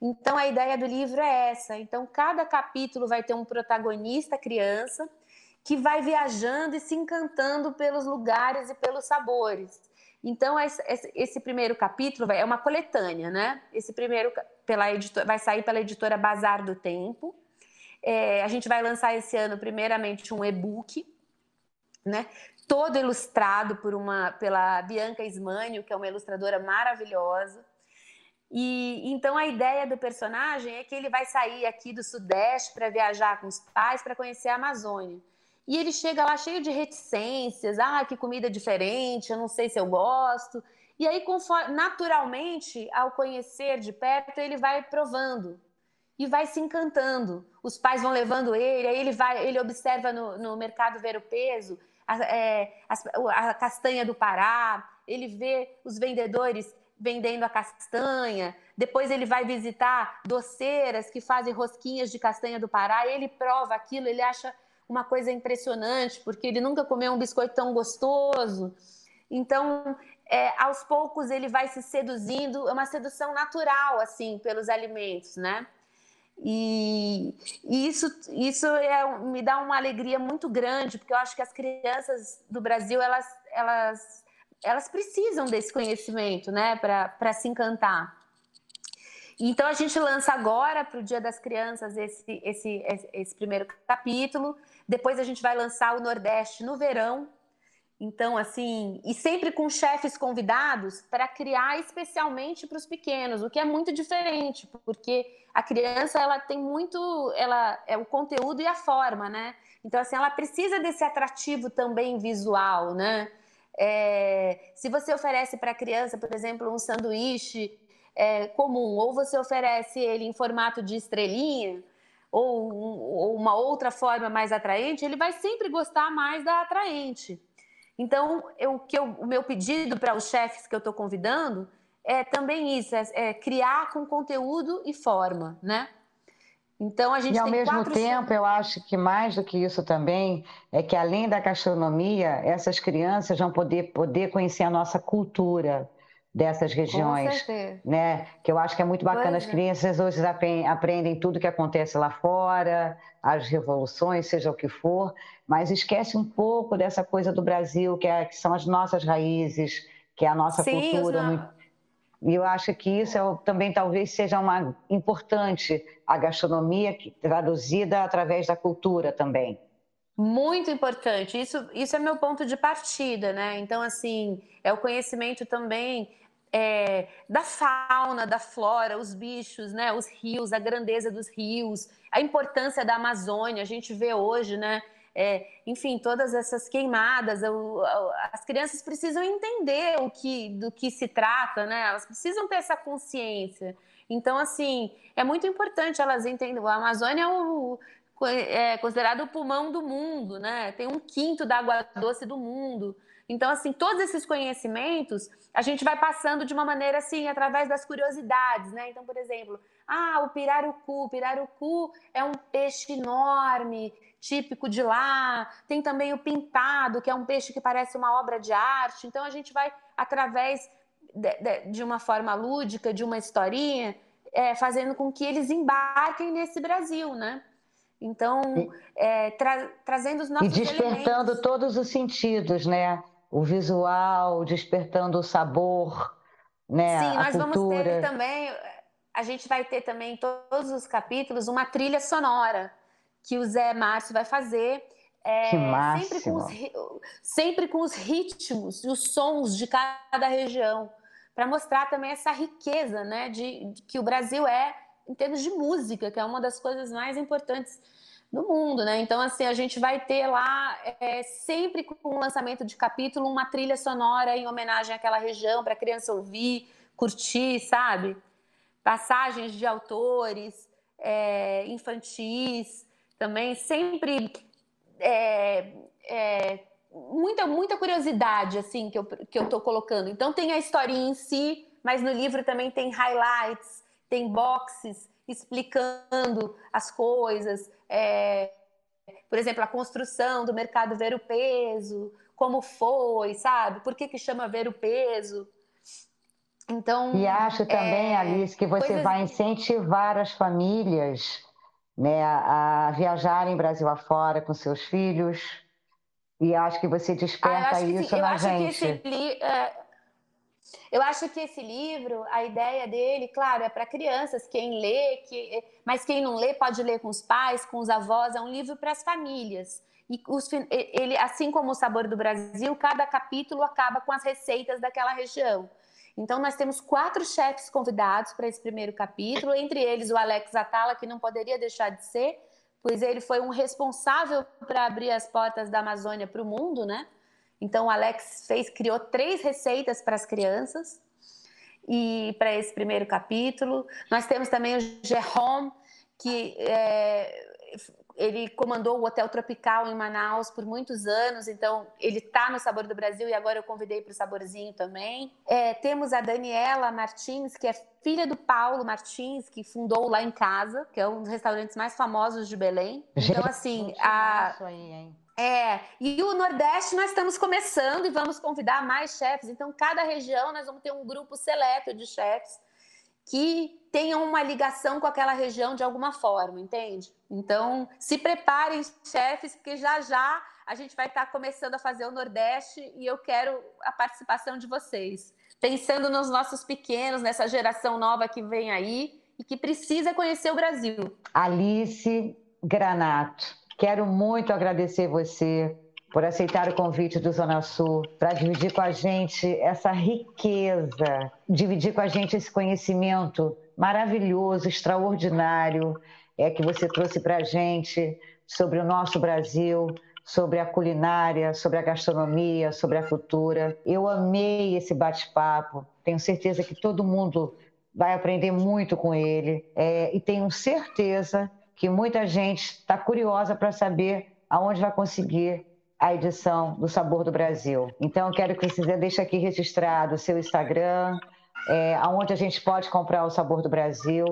Então 0.00 0.34
a 0.34 0.46
ideia 0.46 0.78
do 0.78 0.86
livro 0.86 1.20
é 1.20 1.50
essa. 1.50 1.76
Então 1.76 2.08
cada 2.10 2.46
capítulo 2.46 3.06
vai 3.06 3.22
ter 3.22 3.34
um 3.34 3.44
protagonista 3.44 4.38
criança 4.38 5.06
que 5.62 5.76
vai 5.76 6.00
viajando 6.00 6.74
e 6.74 6.80
se 6.80 6.94
encantando 6.94 7.70
pelos 7.72 8.06
lugares 8.06 8.70
e 8.70 8.74
pelos 8.74 9.04
sabores. 9.04 9.78
Então 10.24 10.56
esse 11.14 11.38
primeiro 11.40 11.76
capítulo 11.76 12.32
é 12.32 12.42
uma 12.46 12.56
coletânea, 12.56 13.30
né? 13.30 13.62
Esse 13.74 13.92
primeiro 13.92 14.32
pela 14.64 14.90
editora, 14.90 15.26
vai 15.26 15.38
sair 15.38 15.62
pela 15.62 15.80
editora 15.82 16.16
Bazar 16.16 16.64
do 16.64 16.74
Tempo. 16.74 17.34
É, 18.02 18.42
a 18.42 18.48
gente 18.48 18.70
vai 18.70 18.82
lançar 18.82 19.14
esse 19.14 19.36
ano, 19.36 19.58
primeiramente, 19.58 20.32
um 20.32 20.42
e-book, 20.42 21.04
né? 22.06 22.26
Todo 22.66 22.96
ilustrado 22.96 23.76
por 23.76 23.94
uma, 23.94 24.32
pela 24.32 24.80
Bianca 24.82 25.24
Ismânio, 25.24 25.82
que 25.82 25.92
é 25.92 25.96
uma 25.96 26.06
ilustradora 26.06 26.58
maravilhosa. 26.58 27.64
E 28.50 29.02
então 29.12 29.36
a 29.36 29.46
ideia 29.46 29.86
do 29.86 29.96
personagem 29.96 30.76
é 30.76 30.84
que 30.84 30.94
ele 30.94 31.10
vai 31.10 31.26
sair 31.26 31.66
aqui 31.66 31.92
do 31.92 32.02
Sudeste 32.02 32.72
para 32.74 32.88
viajar 32.90 33.40
com 33.40 33.48
os 33.48 33.58
pais 33.74 34.02
para 34.02 34.14
conhecer 34.14 34.48
a 34.48 34.54
Amazônia. 34.54 35.20
E 35.66 35.76
ele 35.76 35.92
chega 35.92 36.24
lá 36.24 36.36
cheio 36.36 36.62
de 36.62 36.70
reticências, 36.70 37.78
ah, 37.80 38.04
que 38.04 38.16
comida 38.16 38.48
diferente, 38.48 39.32
eu 39.32 39.36
não 39.36 39.48
sei 39.48 39.68
se 39.68 39.80
eu 39.80 39.86
gosto. 39.86 40.62
E 40.96 41.06
aí, 41.06 41.22
conforme, 41.22 41.74
naturalmente, 41.74 42.88
ao 42.92 43.10
conhecer 43.10 43.80
de 43.80 43.92
perto, 43.92 44.38
ele 44.38 44.56
vai 44.56 44.82
provando 44.84 45.60
e 46.16 46.26
vai 46.26 46.46
se 46.46 46.60
encantando. 46.60 47.44
Os 47.62 47.76
pais 47.76 48.00
vão 48.00 48.12
levando 48.12 48.54
ele, 48.54 48.86
aí 48.86 48.98
ele 48.98 49.12
vai, 49.12 49.44
ele 49.44 49.58
observa 49.58 50.12
no, 50.12 50.38
no 50.38 50.56
mercado 50.56 51.00
ver 51.00 51.16
o 51.16 51.20
peso, 51.20 51.78
a, 52.06 52.18
é, 52.24 52.72
a, 52.88 53.50
a 53.50 53.54
castanha 53.54 54.04
do 54.04 54.14
Pará, 54.14 54.88
ele 55.06 55.28
vê 55.28 55.78
os 55.84 55.98
vendedores 55.98 56.74
vendendo 56.98 57.42
a 57.42 57.48
castanha, 57.48 58.56
depois 58.76 59.10
ele 59.10 59.26
vai 59.26 59.44
visitar 59.44 60.20
doceiras 60.24 61.10
que 61.10 61.20
fazem 61.20 61.52
rosquinhas 61.52 62.10
de 62.10 62.18
castanha 62.18 62.58
do 62.58 62.68
Pará, 62.68 63.06
ele 63.06 63.28
prova 63.28 63.74
aquilo, 63.74 64.08
ele 64.08 64.22
acha 64.22 64.54
uma 64.88 65.04
coisa 65.04 65.30
impressionante, 65.30 66.20
porque 66.20 66.46
ele 66.46 66.60
nunca 66.60 66.84
comeu 66.84 67.12
um 67.12 67.18
biscoito 67.18 67.54
tão 67.54 67.74
gostoso. 67.74 68.74
Então, 69.30 69.96
é, 70.28 70.52
aos 70.62 70.82
poucos 70.84 71.30
ele 71.30 71.48
vai 71.48 71.68
se 71.68 71.82
seduzindo, 71.82 72.68
é 72.68 72.72
uma 72.72 72.86
sedução 72.86 73.34
natural, 73.34 74.00
assim, 74.00 74.38
pelos 74.38 74.68
alimentos, 74.68 75.36
né? 75.36 75.66
E, 76.38 77.34
isso, 77.64 78.06
isso 78.32 78.66
é, 78.66 79.18
me 79.18 79.42
dá 79.42 79.58
uma 79.58 79.76
alegria 79.76 80.18
muito 80.18 80.48
grande, 80.48 80.98
porque 80.98 81.12
eu 81.12 81.16
acho 81.18 81.34
que 81.34 81.42
as 81.42 81.52
crianças 81.52 82.42
do 82.50 82.60
Brasil 82.60 83.00
elas, 83.00 83.26
elas, 83.52 84.24
elas 84.62 84.88
precisam 84.88 85.46
desse 85.46 85.72
conhecimento 85.72 86.52
né, 86.52 86.76
para 86.76 87.32
se 87.32 87.48
encantar. 87.48 88.16
Então 89.38 89.66
a 89.66 89.74
gente 89.74 89.98
lança 89.98 90.32
agora 90.32 90.82
para 90.84 91.00
o 91.00 91.02
Dia 91.02 91.20
das 91.20 91.38
Crianças 91.38 91.96
esse, 91.96 92.40
esse, 92.42 92.82
esse 93.12 93.34
primeiro 93.34 93.66
capítulo. 93.86 94.56
Depois 94.88 95.18
a 95.18 95.24
gente 95.24 95.42
vai 95.42 95.54
lançar 95.54 95.94
o 95.94 96.00
Nordeste 96.00 96.64
no 96.64 96.76
verão. 96.76 97.28
Então, 97.98 98.36
assim, 98.36 99.00
e 99.04 99.14
sempre 99.14 99.50
com 99.50 99.70
chefes 99.70 100.18
convidados 100.18 101.00
para 101.10 101.26
criar 101.26 101.78
especialmente 101.78 102.66
para 102.66 102.76
os 102.76 102.84
pequenos, 102.84 103.42
o 103.42 103.48
que 103.48 103.58
é 103.58 103.64
muito 103.64 103.90
diferente, 103.90 104.68
porque 104.84 105.26
a 105.54 105.62
criança 105.62 106.20
ela 106.20 106.38
tem 106.38 106.58
muito, 106.58 107.32
ela 107.36 107.82
é 107.86 107.96
o 107.96 108.04
conteúdo 108.04 108.60
e 108.60 108.66
a 108.66 108.74
forma, 108.74 109.30
né? 109.30 109.54
Então, 109.82 109.98
assim, 109.98 110.14
ela 110.14 110.30
precisa 110.30 110.78
desse 110.78 111.02
atrativo 111.02 111.70
também 111.70 112.18
visual, 112.18 112.94
né? 112.94 113.32
É, 113.78 114.72
se 114.74 114.90
você 114.90 115.14
oferece 115.14 115.56
para 115.56 115.70
a 115.70 115.74
criança, 115.74 116.18
por 116.18 116.34
exemplo, 116.34 116.70
um 116.70 116.78
sanduíche 116.78 117.78
é, 118.14 118.48
comum, 118.48 118.96
ou 118.98 119.14
você 119.14 119.38
oferece 119.38 120.00
ele 120.00 120.24
em 120.24 120.34
formato 120.34 120.82
de 120.82 120.96
estrelinha, 120.96 121.82
ou, 122.30 122.70
um, 122.70 123.00
ou 123.00 123.36
uma 123.36 123.54
outra 123.54 123.90
forma 123.90 124.28
mais 124.28 124.52
atraente, 124.52 125.04
ele 125.04 125.16
vai 125.16 125.32
sempre 125.32 125.70
gostar 125.70 126.10
mais 126.10 126.44
da 126.44 126.60
atraente. 126.60 127.40
Então, 127.98 128.42
eu, 128.58 128.78
que 128.78 128.98
eu, 128.98 129.04
o 129.18 129.26
meu 129.26 129.42
pedido 129.42 129.98
para 129.98 130.14
os 130.14 130.28
chefes 130.28 130.66
que 130.66 130.74
eu 130.74 130.78
estou 130.78 130.92
convidando 130.92 131.68
é 132.04 132.22
também 132.22 132.78
isso, 132.78 132.94
é, 132.94 133.04
é, 133.14 133.34
criar 133.34 133.90
com 133.90 134.06
conteúdo 134.06 134.82
e 134.84 134.92
forma, 134.92 135.58
né? 135.62 135.88
Então 136.78 137.14
a 137.14 137.20
gente 137.20 137.34
e 137.34 137.38
ao 137.38 137.48
mesmo 137.48 137.84
tempo 137.84 138.32
eu 138.32 138.44
acho 138.44 138.86
que 138.86 138.98
mais 138.98 139.34
do 139.34 139.42
que 139.42 139.56
isso 139.56 139.82
também 139.82 140.44
é 140.70 140.82
que 140.82 140.94
além 140.94 141.26
da 141.26 141.40
gastronomia 141.40 142.28
essas 142.28 142.78
crianças 142.78 143.38
vão 143.38 143.50
poder 143.50 143.94
poder 143.94 144.28
conhecer 144.28 144.62
a 144.62 144.68
nossa 144.68 144.98
cultura, 144.98 145.88
dessas 146.36 146.74
regiões, 146.74 147.46
né? 147.82 148.26
Que 148.44 148.52
eu 148.52 148.58
acho 148.58 148.76
que 148.76 148.82
é 148.82 148.84
muito 148.84 149.02
bacana. 149.02 149.30
Pois 149.30 149.44
As 149.44 149.48
é. 149.48 149.50
crianças 149.50 149.98
hoje 149.98 150.20
aprendem 150.66 151.18
tudo 151.18 151.40
que 151.40 151.46
acontece 151.46 151.96
lá 151.96 152.10
fora, 152.10 152.98
as 153.22 153.48
revoluções, 153.48 154.26
seja 154.26 154.50
o 154.50 154.54
que 154.54 154.68
for, 154.68 155.14
mas 155.48 155.70
esquece 155.70 156.14
um 156.14 156.24
pouco 156.24 156.76
dessa 156.76 157.02
coisa 157.02 157.32
do 157.32 157.40
Brasil, 157.40 157.96
que, 157.96 158.06
é, 158.06 158.26
que 158.26 158.36
são 158.36 158.52
as 158.52 158.66
nossas 158.66 159.02
raízes, 159.02 159.88
que 160.14 160.26
é 160.26 160.28
a 160.28 160.34
nossa 160.34 160.62
Sim, 160.62 160.90
cultura. 160.90 161.54
E 162.20 162.34
eu 162.34 162.44
acho 162.44 162.74
que 162.74 162.90
isso 162.90 163.16
é, 163.16 163.38
também 163.42 163.72
talvez 163.72 164.10
seja 164.10 164.38
uma 164.38 164.76
importante 164.90 165.82
a 166.06 166.18
gastronomia 166.18 166.98
traduzida 167.22 168.04
através 168.04 168.46
da 168.46 168.54
cultura 168.54 169.10
também. 169.10 169.58
Muito 170.14 170.70
importante. 170.70 171.40
Isso, 171.40 171.66
isso 171.72 171.96
é 171.96 171.98
meu 171.98 172.16
ponto 172.16 172.44
de 172.44 172.56
partida, 172.58 173.32
né? 173.32 173.58
Então, 173.58 173.80
assim, 173.80 174.40
é 174.62 174.72
o 174.72 174.78
conhecimento 174.78 175.44
também 175.44 176.10
é, 176.58 177.08
da 177.28 177.42
fauna, 177.42 178.26
da 178.26 178.38
flora, 178.38 178.96
os 178.96 179.12
bichos, 179.12 179.74
né, 179.74 179.92
os 179.92 180.06
rios, 180.08 180.54
a 180.54 180.58
grandeza 180.58 181.10
dos 181.10 181.28
rios, 181.28 181.86
a 182.10 182.18
importância 182.18 182.82
da 182.82 182.94
Amazônia. 182.94 183.62
A 183.62 183.66
gente 183.66 183.92
vê 183.92 184.14
hoje, 184.14 184.56
né, 184.56 184.80
é, 185.14 185.46
enfim, 185.66 185.98
todas 185.98 186.32
essas 186.32 186.66
queimadas. 186.66 187.42
as 188.32 188.42
crianças 188.46 188.80
precisam 188.80 189.22
entender 189.22 190.00
o 190.00 190.10
que, 190.10 190.48
do 190.48 190.72
que 190.72 190.90
se 190.90 191.06
trata, 191.06 191.66
né? 191.66 191.88
Elas 191.88 192.06
precisam 192.06 192.48
ter 192.48 192.56
essa 192.56 192.76
consciência. 192.76 193.76
Então, 194.08 194.38
assim, 194.38 194.90
é 195.14 195.24
muito 195.24 195.46
importante 195.46 196.00
elas 196.00 196.24
entenderem. 196.24 196.66
A 196.66 196.74
Amazônia 196.74 197.22
é, 197.22 197.28
o, 197.28 197.78
é 198.24 198.78
considerado 198.78 199.24
o 199.24 199.26
pulmão 199.26 199.70
do 199.70 199.82
mundo, 199.82 200.38
né? 200.38 200.72
Tem 200.72 200.86
um 200.86 200.98
quinto 200.98 201.44
da 201.44 201.58
água 201.58 201.86
doce 201.96 202.24
do 202.24 202.36
mundo. 202.36 202.96
Então, 203.28 203.50
assim, 203.50 203.72
todos 203.72 204.00
esses 204.00 204.24
conhecimentos 204.24 205.28
a 205.52 205.60
gente 205.60 205.84
vai 205.84 205.98
passando 205.98 206.44
de 206.44 206.54
uma 206.54 206.64
maneira 206.64 206.98
assim, 206.98 207.26
através 207.28 207.68
das 207.68 207.84
curiosidades, 207.84 208.72
né? 208.72 208.90
Então, 208.90 209.04
por 209.04 209.16
exemplo, 209.16 209.58
ah, 209.86 210.22
o 210.24 210.28
pirarucu. 210.28 211.04
O 211.04 211.08
pirarucu 211.08 211.92
é 212.14 212.22
um 212.22 212.32
peixe 212.32 212.92
enorme, 212.92 213.92
típico 214.20 214.68
de 214.68 214.82
lá. 214.82 215.50
Tem 215.66 215.82
também 215.82 216.12
o 216.12 216.18
pintado, 216.18 217.02
que 217.02 217.10
é 217.10 217.14
um 217.14 217.24
peixe 217.24 217.52
que 217.52 217.60
parece 217.60 217.96
uma 217.96 218.20
obra 218.20 218.38
de 218.38 218.52
arte. 218.52 219.06
Então, 219.06 219.24
a 219.24 219.30
gente 219.30 219.52
vai, 219.52 219.72
através 219.96 220.70
de, 221.14 221.70
de, 221.70 221.82
uma 221.82 221.98
forma 221.98 222.34
lúdica, 222.34 222.92
de 222.92 223.02
uma 223.02 223.18
historinha, 223.18 223.96
é, 224.32 224.54
fazendo 224.54 224.94
com 224.94 225.10
que 225.10 225.24
eles 225.24 225.50
embarquem 225.50 226.30
nesse 226.30 226.60
Brasil, 226.60 227.14
né? 227.14 227.42
Então, 228.00 228.70
é, 228.94 229.30
tra 229.32 229.68
trazendo 229.84 230.22
os 230.22 230.30
nossos 230.30 230.48
E 230.48 230.50
despertando 230.50 231.32
elementos. 231.32 231.40
todos 231.40 231.76
os 231.76 231.88
sentidos, 231.88 232.66
né? 232.66 233.02
o 233.30 233.42
visual, 233.42 234.44
despertando 234.44 235.18
o 235.18 235.22
sabor, 235.22 236.16
né? 236.68 236.98
Sim, 237.00 237.06
a 237.06 237.14
nós 237.14 237.36
cultura. 237.36 237.44
vamos 237.44 237.84
ter 237.84 238.00
também, 238.00 238.56
a 239.12 239.22
gente 239.22 239.48
vai 239.48 239.64
ter 239.64 239.82
também 239.82 240.14
em 240.14 240.16
todos 240.16 240.70
os 240.70 240.86
capítulos 240.86 241.48
uma 241.48 241.64
trilha 241.64 242.00
sonora 242.00 242.72
que 243.22 243.38
o 243.38 243.44
Zé 243.44 243.74
Márcio 243.74 244.12
vai 244.12 244.24
fazer. 244.24 244.82
É, 245.24 245.50
que 245.50 245.56
máximo. 245.56 246.40
sempre, 246.40 246.70
com 246.70 246.88
os, 246.88 247.20
sempre 247.20 247.68
com 247.68 247.80
os 247.82 247.94
ritmos 247.94 248.84
e 248.84 248.88
os 248.88 249.12
sons 249.12 249.56
de 249.56 249.66
cada 249.66 250.28
região, 250.28 250.88
para 251.34 251.48
mostrar 251.48 251.90
também 251.90 252.12
essa 252.12 252.30
riqueza 252.30 253.02
né, 253.02 253.28
de, 253.28 253.64
de 253.72 253.82
que 253.82 253.98
o 253.98 254.04
Brasil 254.04 254.46
é 254.46 254.72
em 255.08 255.14
termos 255.14 255.42
de 255.42 255.50
música, 255.50 256.10
que 256.10 256.18
é 256.18 256.24
uma 256.24 256.40
das 256.40 256.58
coisas 256.58 256.90
mais 256.90 257.16
importantes 257.16 257.80
no 258.32 258.42
mundo, 258.42 258.84
né? 258.84 259.00
Então, 259.00 259.20
assim, 259.20 259.44
a 259.44 259.54
gente 259.54 259.78
vai 259.78 260.04
ter 260.04 260.26
lá, 260.26 260.76
é, 261.00 261.22
sempre 261.22 261.84
com 261.84 261.96
o 262.02 262.18
lançamento 262.18 262.64
de 262.64 262.76
capítulo, 262.76 263.30
uma 263.30 263.46
trilha 263.46 263.76
sonora 263.76 264.36
em 264.36 264.46
homenagem 264.46 264.94
àquela 264.94 265.18
região, 265.18 265.62
para 265.62 265.74
a 265.74 265.76
criança 265.76 266.12
ouvir, 266.12 266.68
curtir, 266.96 267.60
sabe? 267.60 268.16
Passagens 268.82 269.52
de 269.52 269.64
autores 269.64 270.68
é, 270.98 271.66
infantis 271.66 272.86
também, 273.18 273.54
sempre 273.54 274.32
é, 274.98 275.72
é, 276.04 276.58
muita, 276.92 277.46
muita 277.46 277.76
curiosidade, 277.76 278.58
assim, 278.58 278.90
que 278.90 278.98
eu, 278.98 279.04
que 279.04 279.38
eu 279.38 279.48
tô 279.48 279.60
colocando. 279.60 280.10
Então, 280.10 280.32
tem 280.32 280.52
a 280.52 280.58
historinha 280.58 281.10
em 281.10 281.14
si, 281.14 281.66
mas 281.82 282.02
no 282.02 282.12
livro 282.12 282.44
também 282.44 282.70
tem 282.70 282.90
highlights, 282.90 283.84
tem 284.08 284.28
boxes 284.28 285.08
explicando 285.28 286.56
as 286.72 286.90
coisas, 286.90 287.70
é, 287.88 288.52
por 289.28 289.38
exemplo, 289.38 289.62
a 289.62 289.66
construção 289.66 290.44
do 290.44 290.54
mercado 290.54 290.96
ver 290.96 291.14
o 291.14 291.18
peso, 291.18 292.12
como 292.34 292.62
foi, 292.62 293.34
sabe? 293.34 293.80
Por 293.80 293.94
que, 293.94 294.08
que 294.08 294.18
chama 294.18 294.46
ver 294.46 294.68
o 294.68 294.72
peso? 294.72 295.48
Então, 296.68 297.14
e 297.14 297.26
acho 297.26 297.64
também, 297.64 298.12
é, 298.12 298.16
Alice, 298.16 298.56
que 298.56 298.66
você 298.66 298.86
coisas... 298.86 299.02
vai 299.02 299.22
incentivar 299.22 300.18
as 300.18 300.32
famílias 300.32 301.44
né, 301.96 302.22
a, 302.22 302.88
a 302.88 302.90
viajarem 302.90 303.56
Brasil 303.56 303.88
afora 303.88 304.40
com 304.40 304.52
seus 304.52 304.82
filhos. 304.82 305.40
E 306.40 306.54
acho 306.54 306.80
que 306.80 306.88
você 306.88 307.14
desperta 307.14 307.76
ah, 307.76 307.80
isso 307.80 308.10
que, 308.10 308.20
na 308.20 308.34
eu 308.34 308.38
gente. 308.38 308.68
Acho 308.68 309.00
que 309.02 309.08
esse, 309.08 309.42
é, 309.42 309.85
eu 310.90 311.02
acho 311.02 311.28
que 311.28 311.40
esse 311.40 311.62
livro, 311.62 312.24
a 312.30 312.44
ideia 312.44 312.86
dele, 312.86 313.28
claro, 313.28 313.62
é 313.62 313.68
para 313.68 313.86
crianças, 313.86 314.46
quem 314.46 314.80
lê, 314.80 315.18
que, 315.28 315.64
mas 315.84 316.04
quem 316.04 316.22
não 316.22 316.36
lê 316.36 316.54
pode 316.54 316.82
ler 316.82 316.98
com 317.00 317.08
os 317.08 317.22
pais, 317.22 317.64
com 317.66 317.78
os 317.78 317.88
avós, 317.88 318.34
é 318.34 318.40
um 318.40 318.48
livro 318.48 318.76
para 318.76 318.92
as 318.92 319.02
famílias. 319.02 319.82
E 320.08 320.22
os, 320.28 320.48
ele, 320.70 321.16
assim 321.16 321.50
como 321.50 321.70
o 321.70 321.74
Sabor 321.74 322.06
do 322.06 322.16
Brasil, 322.16 322.74
cada 322.76 323.06
capítulo 323.06 323.62
acaba 323.62 324.00
com 324.00 324.12
as 324.12 324.22
receitas 324.22 324.80
daquela 324.80 325.12
região. 325.12 325.68
Então, 326.16 326.38
nós 326.38 326.56
temos 326.56 326.80
quatro 326.80 327.24
chefes 327.24 327.68
convidados 327.68 328.32
para 328.32 328.48
esse 328.48 328.60
primeiro 328.60 328.92
capítulo, 328.92 329.54
entre 329.54 329.82
eles 329.82 330.10
o 330.10 330.16
Alex 330.16 330.54
Atala, 330.54 330.94
que 330.94 331.06
não 331.06 331.18
poderia 331.18 331.58
deixar 331.58 331.90
de 331.90 332.04
ser, 332.06 332.38
pois 332.82 333.02
ele 333.02 333.20
foi 333.20 333.40
um 333.40 333.50
responsável 333.50 334.44
para 334.66 334.86
abrir 334.86 335.10
as 335.10 335.26
portas 335.26 335.68
da 335.68 335.80
Amazônia 335.80 336.26
para 336.26 336.40
o 336.40 336.44
mundo, 336.44 336.86
né? 336.86 337.06
Então, 337.60 337.86
o 337.86 337.90
Alex 337.90 338.44
fez, 338.46 338.68
criou 338.68 338.98
três 338.98 339.42
receitas 339.42 340.02
para 340.02 340.14
as 340.14 340.26
crianças 340.26 341.00
e 341.88 342.34
para 342.38 342.54
esse 342.54 342.74
primeiro 342.74 343.06
capítulo. 343.06 343.86
Nós 344.10 344.26
temos 344.26 344.48
também 344.48 344.76
o 344.76 344.80
Jerome, 345.02 345.72
que 346.18 346.56
é, 346.58 347.56
ele 348.16 348.48
comandou 348.50 348.98
o 348.98 349.04
Hotel 349.04 349.28
Tropical 349.28 349.86
em 349.88 349.94
Manaus 349.94 350.50
por 350.50 350.64
muitos 350.64 351.06
anos, 351.06 351.46
então 351.46 351.86
ele 352.00 352.18
está 352.18 352.50
no 352.50 352.58
Sabor 352.58 352.86
do 352.86 352.94
Brasil 352.94 353.28
e 353.28 353.34
agora 353.34 353.58
eu 353.58 353.62
convidei 353.62 354.00
para 354.00 354.10
o 354.10 354.14
Saborzinho 354.14 354.72
também. 354.72 355.32
É, 355.46 355.74
temos 355.74 356.12
a 356.12 356.20
Daniela 356.20 356.90
Martins, 356.90 357.56
que 357.56 357.66
é 357.66 357.72
filha 358.02 358.26
do 358.26 358.36
Paulo 358.36 358.84
Martins, 358.84 359.48
que 359.48 359.62
fundou 359.62 360.08
lá 360.08 360.22
em 360.22 360.30
casa, 360.30 360.86
que 360.92 361.00
é 361.00 361.06
um 361.06 361.20
dos 361.22 361.30
restaurantes 361.30 361.76
mais 361.76 361.94
famosos 361.94 362.48
de 362.48 362.56
Belém. 362.56 363.04
Então, 363.16 363.44
assim, 363.44 363.94
a. 363.98 364.64
Aí, 364.64 365.12
é, 365.38 365.80
e 366.00 366.22
o 366.22 366.34
Nordeste 366.34 366.96
nós 366.96 367.10
estamos 367.10 367.36
começando 367.36 368.06
e 368.06 368.10
vamos 368.10 368.38
convidar 368.38 368.86
mais 368.86 369.18
chefes. 369.18 369.48
Então, 369.48 369.72
cada 369.72 370.02
região 370.02 370.52
nós 370.52 370.66
vamos 370.66 370.82
ter 370.82 370.92
um 370.92 371.06
grupo 371.06 371.36
seleto 371.36 371.92
de 371.92 372.06
chefes 372.06 372.58
que 373.28 373.80
tenham 373.90 374.22
uma 374.24 374.42
ligação 374.42 375.00
com 375.00 375.06
aquela 375.06 375.32
região 375.32 375.74
de 375.74 375.82
alguma 375.82 376.12
forma, 376.12 376.60
entende? 376.60 377.12
Então, 377.28 377.88
se 377.98 378.16
preparem, 378.16 378.80
chefes, 379.04 379.56
porque 379.56 379.76
já 379.76 380.00
já 380.00 380.42
a 380.64 380.74
gente 380.74 380.94
vai 380.96 381.06
estar 381.06 381.30
começando 381.32 381.74
a 381.74 381.78
fazer 381.78 382.06
o 382.06 382.10
Nordeste 382.10 382.80
e 382.96 383.04
eu 383.04 383.18
quero 383.18 383.60
a 383.82 383.92
participação 383.92 384.56
de 384.56 384.66
vocês. 384.66 385.34
Pensando 385.60 386.08
nos 386.08 386.30
nossos 386.30 386.64
pequenos, 386.64 387.22
nessa 387.22 387.48
geração 387.48 387.98
nova 387.98 388.28
que 388.28 388.42
vem 388.42 388.70
aí, 388.70 389.20
e 389.38 389.44
que 389.44 389.56
precisa 389.56 390.14
conhecer 390.14 390.50
o 390.50 390.54
Brasil. 390.54 391.16
Alice 391.34 392.36
Granato, 392.62 393.44
quero 393.76 394.06
muito 394.06 394.52
agradecer 394.52 395.08
você 395.08 395.76
por 396.12 396.24
aceitar 396.24 396.68
o 396.68 396.74
convite 396.74 397.18
do 397.18 397.30
Zona 397.30 397.60
Sul 397.60 398.02
para 398.18 398.32
dividir 398.32 398.72
com 398.72 398.80
a 398.80 398.90
gente 398.90 399.46
essa 399.60 399.92
riqueza, 399.92 401.30
dividir 401.48 401.92
com 401.92 402.00
a 402.00 402.06
gente 402.06 402.36
esse 402.36 402.50
conhecimento 402.50 403.56
maravilhoso, 403.76 404.68
extraordinário, 404.68 406.00
é 406.38 406.50
que 406.50 406.62
você 406.62 406.88
trouxe 406.88 407.20
para 407.20 407.36
a 407.36 407.42
gente 407.42 408.18
sobre 408.46 408.78
o 408.78 408.84
nosso 408.84 409.18
Brasil, 409.18 409.88
sobre 410.24 410.58
a 410.58 410.66
culinária, 410.66 411.52
sobre 411.52 411.78
a 411.78 411.82
gastronomia, 411.82 412.72
sobre 412.72 412.98
a 412.98 413.02
cultura. 413.02 413.76
Eu 413.84 414.08
amei 414.08 414.76
esse 414.76 414.94
bate-papo. 414.94 415.86
Tenho 416.02 416.18
certeza 416.18 416.62
que 416.62 416.74
todo 416.74 417.04
mundo 417.04 417.54
vai 417.94 418.14
aprender 418.14 418.50
muito 418.50 418.96
com 418.96 419.14
ele. 419.14 419.64
É, 419.74 420.14
e 420.14 420.20
tenho 420.20 420.50
certeza 420.50 421.50
que 421.76 421.88
muita 421.88 422.26
gente 422.26 422.62
está 422.62 422.96
curiosa 422.96 423.54
para 423.54 423.70
saber 423.70 424.32
aonde 424.48 424.80
vai 424.80 424.90
conseguir 424.90 425.66
a 425.98 426.14
edição 426.14 426.74
do 426.74 426.88
Sabor 426.88 427.22
do 427.22 427.30
Brasil. 427.30 427.88
Então, 428.00 428.30
quero 428.30 428.54
que 428.56 428.68
você 428.68 428.96
deixe 428.96 429.20
aqui 429.20 429.38
registrado 429.38 430.14
o 430.14 430.18
seu 430.18 430.38
Instagram, 430.38 431.18
é, 431.68 431.94
aonde 431.96 432.32
a 432.32 432.36
gente 432.36 432.60
pode 432.60 432.88
comprar 432.90 433.24
o 433.24 433.30
Sabor 433.30 433.62
do 433.62 433.68
Brasil. 433.68 434.24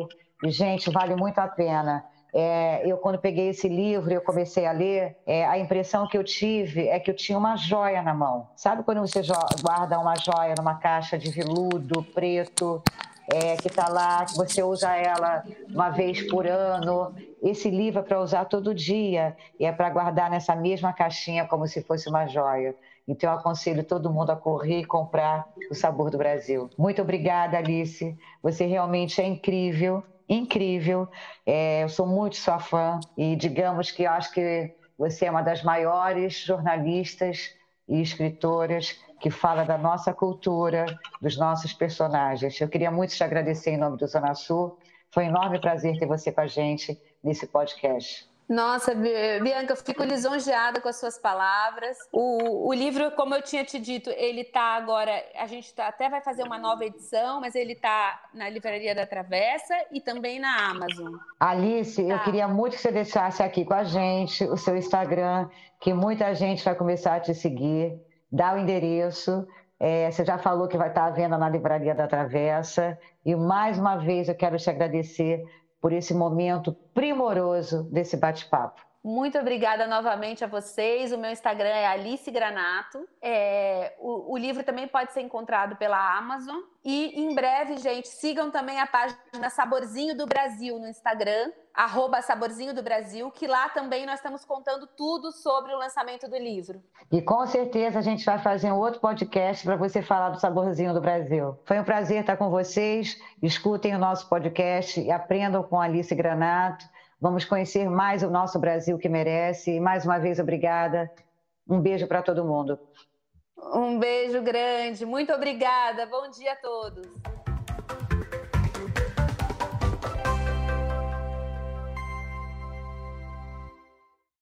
E, 0.42 0.50
gente, 0.50 0.90
vale 0.90 1.14
muito 1.14 1.38
a 1.38 1.46
pena. 1.46 2.04
É, 2.36 2.82
eu, 2.84 2.96
quando 2.98 3.18
peguei 3.18 3.50
esse 3.50 3.68
livro 3.68 4.10
e 4.10 4.14
eu 4.14 4.20
comecei 4.20 4.66
a 4.66 4.72
ler, 4.72 5.16
é, 5.24 5.46
a 5.46 5.56
impressão 5.56 6.06
que 6.08 6.18
eu 6.18 6.24
tive 6.24 6.88
é 6.88 6.98
que 6.98 7.10
eu 7.10 7.14
tinha 7.14 7.38
uma 7.38 7.56
joia 7.56 8.02
na 8.02 8.12
mão. 8.12 8.48
Sabe 8.56 8.82
quando 8.82 9.00
você 9.00 9.22
guarda 9.62 9.98
uma 9.98 10.16
joia 10.16 10.54
numa 10.58 10.74
caixa 10.74 11.16
de 11.16 11.30
veludo 11.30 12.02
preto, 12.02 12.82
é, 13.32 13.56
que 13.56 13.68
está 13.68 13.88
lá, 13.88 14.24
que 14.24 14.34
você 14.34 14.62
usa 14.62 14.94
ela 14.94 15.44
uma 15.68 15.90
vez 15.90 16.22
por 16.28 16.46
ano? 16.46 17.14
Esse 17.42 17.70
livro 17.70 18.00
é 18.00 18.02
para 18.02 18.20
usar 18.20 18.44
todo 18.46 18.74
dia 18.74 19.36
e 19.58 19.64
é 19.64 19.72
para 19.72 19.90
guardar 19.90 20.30
nessa 20.30 20.54
mesma 20.54 20.92
caixinha 20.92 21.46
como 21.46 21.66
se 21.66 21.82
fosse 21.82 22.08
uma 22.08 22.26
joia. 22.26 22.74
Então, 23.06 23.30
eu 23.30 23.38
aconselho 23.38 23.84
todo 23.84 24.10
mundo 24.10 24.30
a 24.30 24.36
correr 24.36 24.80
e 24.80 24.84
comprar 24.84 25.46
o 25.70 25.74
Sabor 25.74 26.10
do 26.10 26.16
Brasil. 26.16 26.70
Muito 26.78 27.02
obrigada, 27.02 27.58
Alice. 27.58 28.16
Você 28.42 28.64
realmente 28.64 29.20
é 29.20 29.26
incrível 29.26 30.02
incrível. 30.28 31.08
É, 31.44 31.82
eu 31.82 31.88
sou 31.88 32.06
muito 32.06 32.36
sua 32.36 32.58
fã 32.58 33.00
e 33.16 33.36
digamos 33.36 33.90
que 33.90 34.04
eu 34.04 34.10
acho 34.10 34.32
que 34.32 34.74
você 34.98 35.26
é 35.26 35.30
uma 35.30 35.42
das 35.42 35.62
maiores 35.62 36.38
jornalistas 36.38 37.50
e 37.88 38.00
escritoras 38.00 38.98
que 39.20 39.30
fala 39.30 39.64
da 39.64 39.78
nossa 39.78 40.12
cultura, 40.12 40.86
dos 41.20 41.36
nossos 41.36 41.72
personagens. 41.72 42.60
Eu 42.60 42.68
queria 42.68 42.90
muito 42.90 43.14
te 43.14 43.24
agradecer 43.24 43.70
em 43.70 43.78
nome 43.78 43.96
do 43.96 44.06
Zona 44.06 44.34
Sul. 44.34 44.78
Foi 45.10 45.24
um 45.24 45.28
enorme 45.28 45.60
prazer 45.60 45.98
ter 45.98 46.06
você 46.06 46.32
com 46.32 46.40
a 46.40 46.46
gente 46.46 47.00
nesse 47.22 47.46
podcast. 47.46 48.28
Nossa, 48.48 48.94
Bianca, 48.94 49.72
eu 49.72 49.76
fico 49.76 50.02
lisonjeada 50.04 50.80
com 50.80 50.88
as 50.88 50.96
suas 50.96 51.18
palavras. 51.18 51.96
O, 52.12 52.68
o 52.68 52.74
livro, 52.74 53.10
como 53.12 53.34
eu 53.34 53.42
tinha 53.42 53.64
te 53.64 53.78
dito, 53.78 54.10
ele 54.10 54.42
está 54.42 54.76
agora. 54.76 55.12
A 55.36 55.46
gente 55.46 55.72
tá, 55.74 55.88
até 55.88 56.10
vai 56.10 56.20
fazer 56.20 56.42
uma 56.42 56.58
nova 56.58 56.84
edição, 56.84 57.40
mas 57.40 57.54
ele 57.54 57.72
está 57.72 58.20
na 58.34 58.48
Livraria 58.50 58.94
da 58.94 59.06
Travessa 59.06 59.74
e 59.90 60.00
também 60.00 60.38
na 60.38 60.70
Amazon. 60.70 61.14
Alice, 61.40 62.02
tá. 62.02 62.12
eu 62.12 62.18
queria 62.20 62.46
muito 62.46 62.76
que 62.76 62.82
você 62.82 62.92
deixasse 62.92 63.42
aqui 63.42 63.64
com 63.64 63.74
a 63.74 63.84
gente 63.84 64.44
o 64.44 64.56
seu 64.58 64.76
Instagram, 64.76 65.48
que 65.80 65.94
muita 65.94 66.34
gente 66.34 66.62
vai 66.62 66.74
começar 66.74 67.14
a 67.14 67.20
te 67.20 67.34
seguir. 67.34 67.98
Dá 68.30 68.54
o 68.54 68.58
endereço. 68.58 69.46
É, 69.80 70.10
você 70.10 70.24
já 70.24 70.38
falou 70.38 70.68
que 70.68 70.76
vai 70.76 70.88
estar 70.88 71.06
à 71.06 71.10
venda 71.10 71.38
na 71.38 71.48
Livraria 71.48 71.94
da 71.94 72.06
Travessa. 72.06 72.98
E 73.24 73.34
mais 73.34 73.78
uma 73.78 73.96
vez 73.96 74.28
eu 74.28 74.34
quero 74.34 74.58
te 74.58 74.68
agradecer 74.68 75.42
por 75.84 75.92
esse 75.92 76.14
momento 76.14 76.72
primoroso 76.94 77.82
desse 77.92 78.16
bate-papo. 78.16 78.80
Muito 79.04 79.38
obrigada 79.38 79.86
novamente 79.86 80.42
a 80.42 80.46
vocês. 80.46 81.12
O 81.12 81.18
meu 81.18 81.30
Instagram 81.30 81.68
é 81.68 81.86
Alice 81.86 82.30
Granato. 82.30 83.06
É, 83.20 83.92
o, 83.98 84.32
o, 84.32 84.38
livro 84.38 84.64
também 84.64 84.88
pode 84.88 85.12
ser 85.12 85.20
encontrado 85.20 85.76
pela 85.76 86.16
Amazon. 86.16 86.56
E 86.82 87.20
em 87.20 87.34
breve, 87.34 87.76
gente, 87.76 88.08
sigam 88.08 88.50
também 88.50 88.80
a 88.80 88.86
página 88.86 89.50
Saborzinho 89.50 90.16
do 90.16 90.24
Brasil 90.24 90.78
no 90.78 90.88
Instagram, 90.88 91.52
arroba 91.74 92.22
Saborzinho 92.22 92.74
do 92.74 92.82
Brasil, 92.82 93.30
que 93.30 93.46
lá 93.46 93.68
também 93.68 94.06
nós 94.06 94.16
estamos 94.16 94.42
contando 94.42 94.86
tudo 94.86 95.32
sobre 95.32 95.74
o 95.74 95.78
lançamento 95.78 96.26
do 96.26 96.38
livro. 96.38 96.82
E 97.12 97.20
com 97.20 97.46
certeza 97.46 97.98
a 97.98 98.02
gente 98.02 98.24
vai 98.24 98.38
fazer 98.38 98.72
um 98.72 98.78
outro 98.78 99.00
podcast 99.00 99.66
para 99.66 99.76
você 99.76 100.00
falar 100.00 100.30
do 100.30 100.40
Saborzinho 100.40 100.94
do 100.94 101.00
Brasil. 101.02 101.58
Foi 101.66 101.78
um 101.78 101.84
prazer 101.84 102.22
estar 102.22 102.38
com 102.38 102.48
vocês. 102.48 103.20
Escutem 103.42 103.94
o 103.94 103.98
nosso 103.98 104.30
podcast 104.30 104.98
e 104.98 105.10
aprendam 105.10 105.62
com 105.62 105.78
Alice 105.78 106.14
Granato. 106.14 106.93
Vamos 107.20 107.44
conhecer 107.44 107.88
mais 107.88 108.22
o 108.22 108.30
nosso 108.30 108.58
Brasil 108.58 108.98
que 108.98 109.08
merece. 109.08 109.72
E 109.72 109.80
mais 109.80 110.04
uma 110.04 110.18
vez, 110.18 110.38
obrigada. 110.38 111.10
Um 111.68 111.80
beijo 111.80 112.06
para 112.06 112.22
todo 112.22 112.44
mundo. 112.44 112.78
Um 113.72 113.98
beijo 113.98 114.42
grande. 114.42 115.06
Muito 115.06 115.32
obrigada. 115.32 116.06
Bom 116.06 116.28
dia 116.30 116.52
a 116.52 116.56
todos. 116.56 117.33